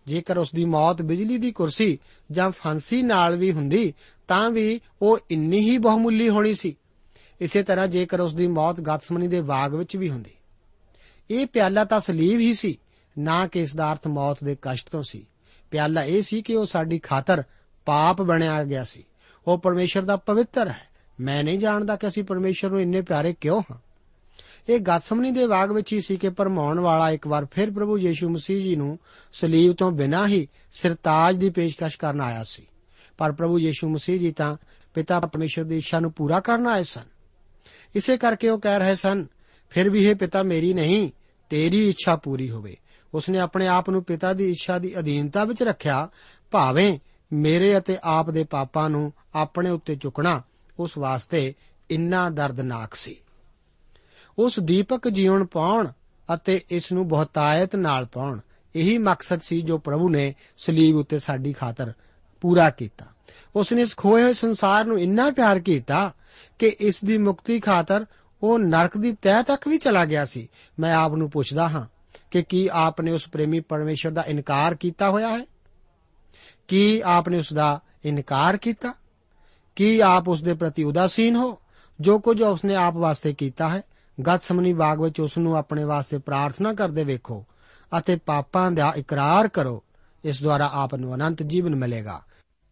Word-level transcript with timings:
ਜੇਕਰ 0.06 0.38
ਉਸ 0.38 0.52
ਦੀ 0.54 0.64
ਮੌਤ 0.64 1.02
ਬਿਜਲੀ 1.02 1.38
ਦੀ 1.38 1.52
ਕੁਰਸੀ 1.52 1.98
ਜਾਂ 2.32 2.50
ਫਾਂਸੀ 2.50 3.02
ਨਾਲ 3.02 3.36
ਵੀ 3.36 3.52
ਹੁੰਦੀ, 3.52 3.94
ਤਾਂ 4.28 4.50
ਵੀ 4.50 4.80
ਉਹ 5.02 5.18
ਇੰਨੀ 5.30 5.58
ਹੀ 5.58 5.78
ਬਹੁਮੁੱਲੀ 5.78 6.28
ਹੋਣੀ 6.28 6.54
ਸੀ। 6.54 6.76
ਇਸੇ 7.42 7.62
ਤਰ੍ਹਾਂ 7.62 7.88
ਜੇਕਰ 7.88 8.20
ਉਸ 8.20 8.34
ਦੀ 8.34 8.46
ਮੌਤ 8.46 8.80
ਗਤਸਮਨੀ 8.80 9.28
ਦੇ 9.28 9.40
ਬਾਗ 9.40 9.74
ਵਿੱਚ 9.74 9.96
ਵੀ 9.96 10.10
ਹੁੰਦੀ। 10.10 10.30
ਇਹ 11.30 11.46
ਪਿਆਲਾ 11.46 11.84
ਤਾਂ 11.84 12.00
ਸਲੀਬ 12.00 12.40
ਹੀ 12.40 12.54
ਸੀ, 12.54 12.78
ਨਾ 13.18 13.46
ਕਿ 13.46 13.60
ਇਸ 13.60 13.76
ਦਾ 13.76 13.92
ਅਰਥ 13.92 14.06
ਮੌਤ 14.06 14.44
ਦੇ 14.44 14.56
ਕਸ਼ਟ 14.62 14.88
ਤੋਂ 14.88 15.02
ਸੀ। 15.02 15.26
ਪਿਆਲਾ 15.70 16.04
ਇਹ 16.04 16.22
ਸੀ 16.22 16.42
ਕਿ 16.42 16.56
ਉਹ 16.56 16.66
ਸਾਡੀ 16.66 16.98
ਖਾਤਰ 16.98 17.42
ਪਾਪ 17.86 18.22
ਬਣਿਆ 18.22 18.64
ਗਿਆ 18.64 18.84
ਸੀ। 18.84 19.04
ਉਹ 19.46 19.58
ਪਰਮੇਸ਼ਰ 19.58 20.02
ਦਾ 20.02 20.16
ਪਵਿੱਤਰ 20.16 20.68
ਹੈ। 20.68 20.88
ਮੈਂ 21.20 21.44
ਨਹੀਂ 21.44 21.58
ਜਾਣਦਾ 21.58 21.96
ਕਿ 21.96 22.08
ਅਸੀਂ 22.08 22.24
ਪਰਮੇਸ਼ਰ 22.24 22.70
ਨੂੰ 22.70 22.80
ਇੰਨੇ 22.80 23.00
ਪਿਆਰੇ 23.00 23.34
ਕਿਉਂ 23.40 23.60
ਹਾਂ। 23.60 23.78
ਇਹ 24.68 24.80
ਗਤਸਮਨੀ 24.80 25.30
ਦੇ 25.30 25.46
ਬਾਗ 25.46 25.72
ਵਿੱਚ 25.72 25.92
ਹੀ 25.92 26.00
ਸੀ 26.00 26.16
ਕਿ 26.16 26.30
ਪਰਮਾਉਣ 26.30 26.80
ਵਾਲਾ 26.80 27.10
ਇੱਕ 27.10 27.26
ਵਾਰ 27.26 27.46
ਫਿਰ 27.50 27.70
ਪ੍ਰਭੂ 27.70 27.98
ਯੀਸ਼ੂ 27.98 28.28
ਮਸੀਹ 28.28 28.62
ਜੀ 28.62 28.76
ਨੂੰ 28.76 28.98
ਸਲੀਬ 29.32 29.72
ਤੋਂ 29.72 29.90
ਬਿਨਾਂ 29.90 30.28
ਹੀ 30.28 30.48
ਸਿਰਤਾਜ 30.72 31.36
ਦੀ 31.36 31.50
ਪੇਸ਼ਕਸ਼ 31.50 31.98
ਕਰਨ 31.98 32.20
ਆਇਆ 32.20 32.44
ਸੀ। 32.44 32.66
ਪਰ 33.18 33.32
ਪ੍ਰਭੂ 33.32 33.58
ਯੀਸ਼ੂ 33.58 33.88
ਮਸੀਹ 33.88 34.20
ਜੀ 34.20 34.32
ਤਾਂ 34.32 34.56
ਪਿਤਾ 34.94 35.20
ਪਰਮੇਸ਼ਰ 35.20 35.64
ਦੀ 35.64 35.76
ਇੱਛਾ 35.76 36.00
ਨੂੰ 36.00 36.12
ਪੂਰਾ 36.12 36.40
ਕਰਨ 36.40 36.66
ਆਏ 36.66 36.82
ਸਨ। 36.82 37.11
ਇਸੇ 37.94 38.16
ਕਰਕੇ 38.16 38.48
ਉਹ 38.48 38.60
ਕਹਿ 38.60 38.78
ਰਹੇ 38.78 38.94
ਸਨ, 38.94 39.26
ਫਿਰ 39.70 39.90
ਵੀ 39.90 40.04
ਇਹ 40.04 40.14
ਪਿਤਾ 40.14 40.42
ਮੇਰੀ 40.42 40.74
ਨਹੀਂ, 40.74 41.10
ਤੇਰੀ 41.50 41.88
ਇੱਛਾ 41.88 42.16
ਪੂਰੀ 42.16 42.50
ਹੋਵੇ। 42.50 42.76
ਉਸਨੇ 43.14 43.38
ਆਪਣੇ 43.38 43.66
ਆਪ 43.66 43.90
ਨੂੰ 43.90 44.04
ਪਿਤਾ 44.04 44.32
ਦੀ 44.32 44.50
ਇੱਛਾ 44.50 44.78
ਦੀ 44.78 44.98
ਅਧੀਨਤਾ 44.98 45.44
ਵਿੱਚ 45.44 45.62
ਰੱਖਿਆ, 45.62 46.08
ਭਾਵੇਂ 46.50 46.98
ਮੇਰੇ 47.32 47.78
ਅਤੇ 47.78 47.98
ਆਪ 48.02 48.30
ਦੇ 48.30 48.44
ਪਾਪਾਂ 48.44 48.90
ਨੂੰ 48.90 49.12
ਆਪਣੇ 49.34 49.70
ਉੱਤੇ 49.70 49.96
ਚੁੱਕਣਾ 49.96 50.42
ਉਸ 50.78 50.98
ਵਾਸਤੇ 50.98 51.54
ਇੰਨਾ 51.90 52.30
ਦਰਦਨਾਕ 52.30 52.94
ਸੀ। 52.94 53.16
ਉਸ 54.38 54.60
ਦੀਪਕ 54.60 55.08
ਜੀਵਨ 55.08 55.44
ਪਾਉਣ 55.44 55.88
ਅਤੇ 56.34 56.60
ਇਸ 56.70 56.92
ਨੂੰ 56.92 57.08
ਬਹੁਤਾਇਤ 57.08 57.76
ਨਾਲ 57.76 58.06
ਪਾਉਣ, 58.06 58.40
ਇਹੀ 58.76 58.98
ਮਕਸਦ 58.98 59.40
ਸੀ 59.40 59.62
ਜੋ 59.62 59.78
ਪ੍ਰਭੂ 59.78 60.08
ਨੇ 60.08 60.34
ਸਲੀਬ 60.56 60.96
ਉੱਤੇ 60.96 61.18
ਸਾਡੀ 61.18 61.52
ਖਾਤਰ 61.52 61.92
ਪੂਰਾ 62.40 62.70
ਕੀਤਾ। 62.70 63.06
ਉਸ 63.56 63.72
ਨੇ 63.72 63.82
ਇਸ 63.82 63.96
ਖੋਏ 63.96 64.22
ਹੋਏ 64.22 64.32
ਸੰਸਾਰ 64.32 64.84
ਨੂੰ 64.84 65.00
ਇੰਨਾ 65.00 65.30
ਪਿਆਰ 65.30 65.58
ਕੀਤਾ 65.58 66.12
ਕਿ 66.58 66.76
ਇਸ 66.80 67.04
ਦੀ 67.04 67.18
ਮੁਕਤੀ 67.18 67.60
ਖਾਤਰ 67.60 68.06
ਉਹ 68.42 68.58
ਨਰਕ 68.58 68.96
ਦੀ 68.96 69.12
ਤਹਿ 69.22 69.42
ਤੱਕ 69.42 69.68
ਵੀ 69.68 69.78
ਚਲਾ 69.78 70.04
ਗਿਆ 70.04 70.24
ਸੀ। 70.24 70.48
ਮੈਂ 70.80 70.94
ਆਪ 70.94 71.14
ਨੂੰ 71.14 71.30
ਪੁੱਛਦਾ 71.30 71.68
ਹਾਂ 71.68 71.86
ਕਿ 72.30 72.42
ਕੀ 72.42 72.70
ਆਪ 72.72 73.00
ਨੇ 73.00 73.12
ਉਸ 73.12 73.28
ਪ੍ਰੇਮੀ 73.28 73.60
ਪਰਮੇਸ਼ਰ 73.60 74.10
ਦਾ 74.10 74.22
ਇਨਕਾਰ 74.22 74.74
ਕੀਤਾ 74.74 75.10
ਹੋਇਆ 75.10 75.38
ਹੈ? 75.38 75.46
ਕੀ 76.68 77.02
ਆਪ 77.04 77.28
ਨੇ 77.28 77.38
ਉਸ 77.38 77.52
ਦਾ 77.52 77.80
ਇਨਕਾਰ 78.04 78.56
ਕੀਤਾ? 78.56 78.94
ਕੀ 79.76 80.00
ਆਪ 80.00 80.28
ਉਸ 80.28 80.42
ਦੇ 80.42 80.54
ਪ੍ਰਤੀ 80.54 80.84
ਉਦਾਸੀਨ 80.84 81.36
ਹੋ? 81.36 81.58
ਜੋ 82.00 82.18
ਕੁਝ 82.18 82.42
ਉਸਨੇ 82.42 82.74
ਆਪ 82.74 82.94
ਵਾਸਤੇ 82.94 83.34
ਕੀਤਾ 83.34 83.68
ਹੈ, 83.68 83.82
ਗਤਸਮਨੀ 84.26 84.72
ਬਾਗ 84.72 85.00
ਵਿੱਚ 85.00 85.20
ਉਸ 85.20 85.38
ਨੂੰ 85.38 85.56
ਆਪਣੇ 85.56 85.84
ਵਾਸਤੇ 85.84 86.18
ਪ੍ਰਾਰਥਨਾ 86.18 86.74
ਕਰਦੇ 86.74 87.04
ਵੇਖੋ 87.04 87.44
ਅਤੇ 87.98 88.16
ਪਾਪਾਂ 88.16 88.72
ਦਾ 88.72 88.92
ਇਕਰਾਰ 88.96 89.48
ਕਰੋ। 89.48 89.84
ਇਸ 90.24 90.42
ਦੁਆਰਾ 90.42 90.70
ਆਪ 90.72 90.94
ਨੂੰ 90.94 91.14
ਅਨੰਤ 91.14 91.42
ਜੀਵਨ 91.42 91.74
ਮਿਲੇਗਾ। 91.74 92.22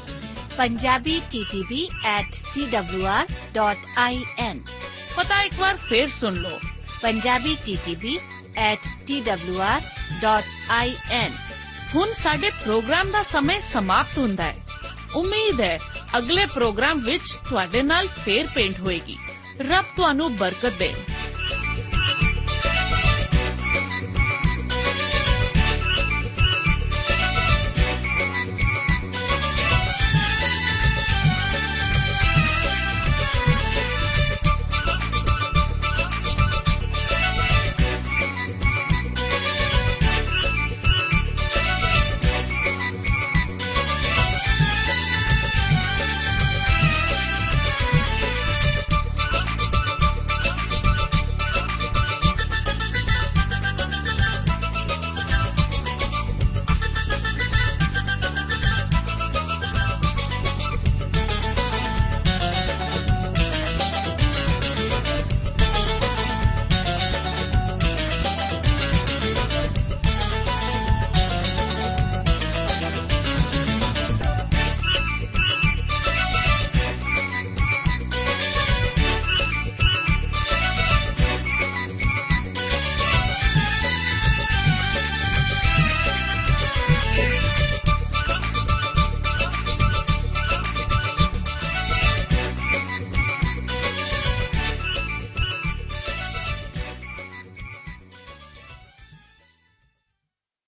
ਇੱਕ 5.43 5.59
ਵਾਰ 5.59 5.77
ਫੇਰ 5.77 6.09
ਸੁਣ 6.09 6.33
ਲਓ। 6.33 6.59
punjabi 7.05 7.45
ttb 7.45 8.19
at 8.75 8.79
twr.in 8.79 11.31
ਹੁਣ 11.95 12.07
ਸਾਡੇ 12.17 12.49
ਪ੍ਰੋਗਰਾਮ 12.49 13.11
ਦਾ 13.11 13.23
ਸਮੇਂ 13.23 13.59
ਸਮਾਪਤ 13.59 14.17
ਹੁੰਦਾ 14.17 14.43
ਹੈ। 14.43 14.55
ਉਮੀਦ 15.15 15.61
ਹੈ 15.61 15.79
ਅਗਲੇ 16.17 16.45
ਪ੍ਰੋਗਰਾਮ 16.45 16.99
ਵਿੱਚ 16.99 17.37
ਤੁਹਾਡੇ 17.49 17.81
ਨਾਲ 17.81 18.07
ਫੇਰ 18.07 18.47
ਪੇਂਟ 18.47 18.79
ਹੋਏਗੀ। 18.79 19.17
ਰੱਬ 19.61 19.85
ਤੁਹਾਨੂੰ 19.95 20.37
ਬਰਕਤ 20.37 20.73
ਦੇ 20.73 20.93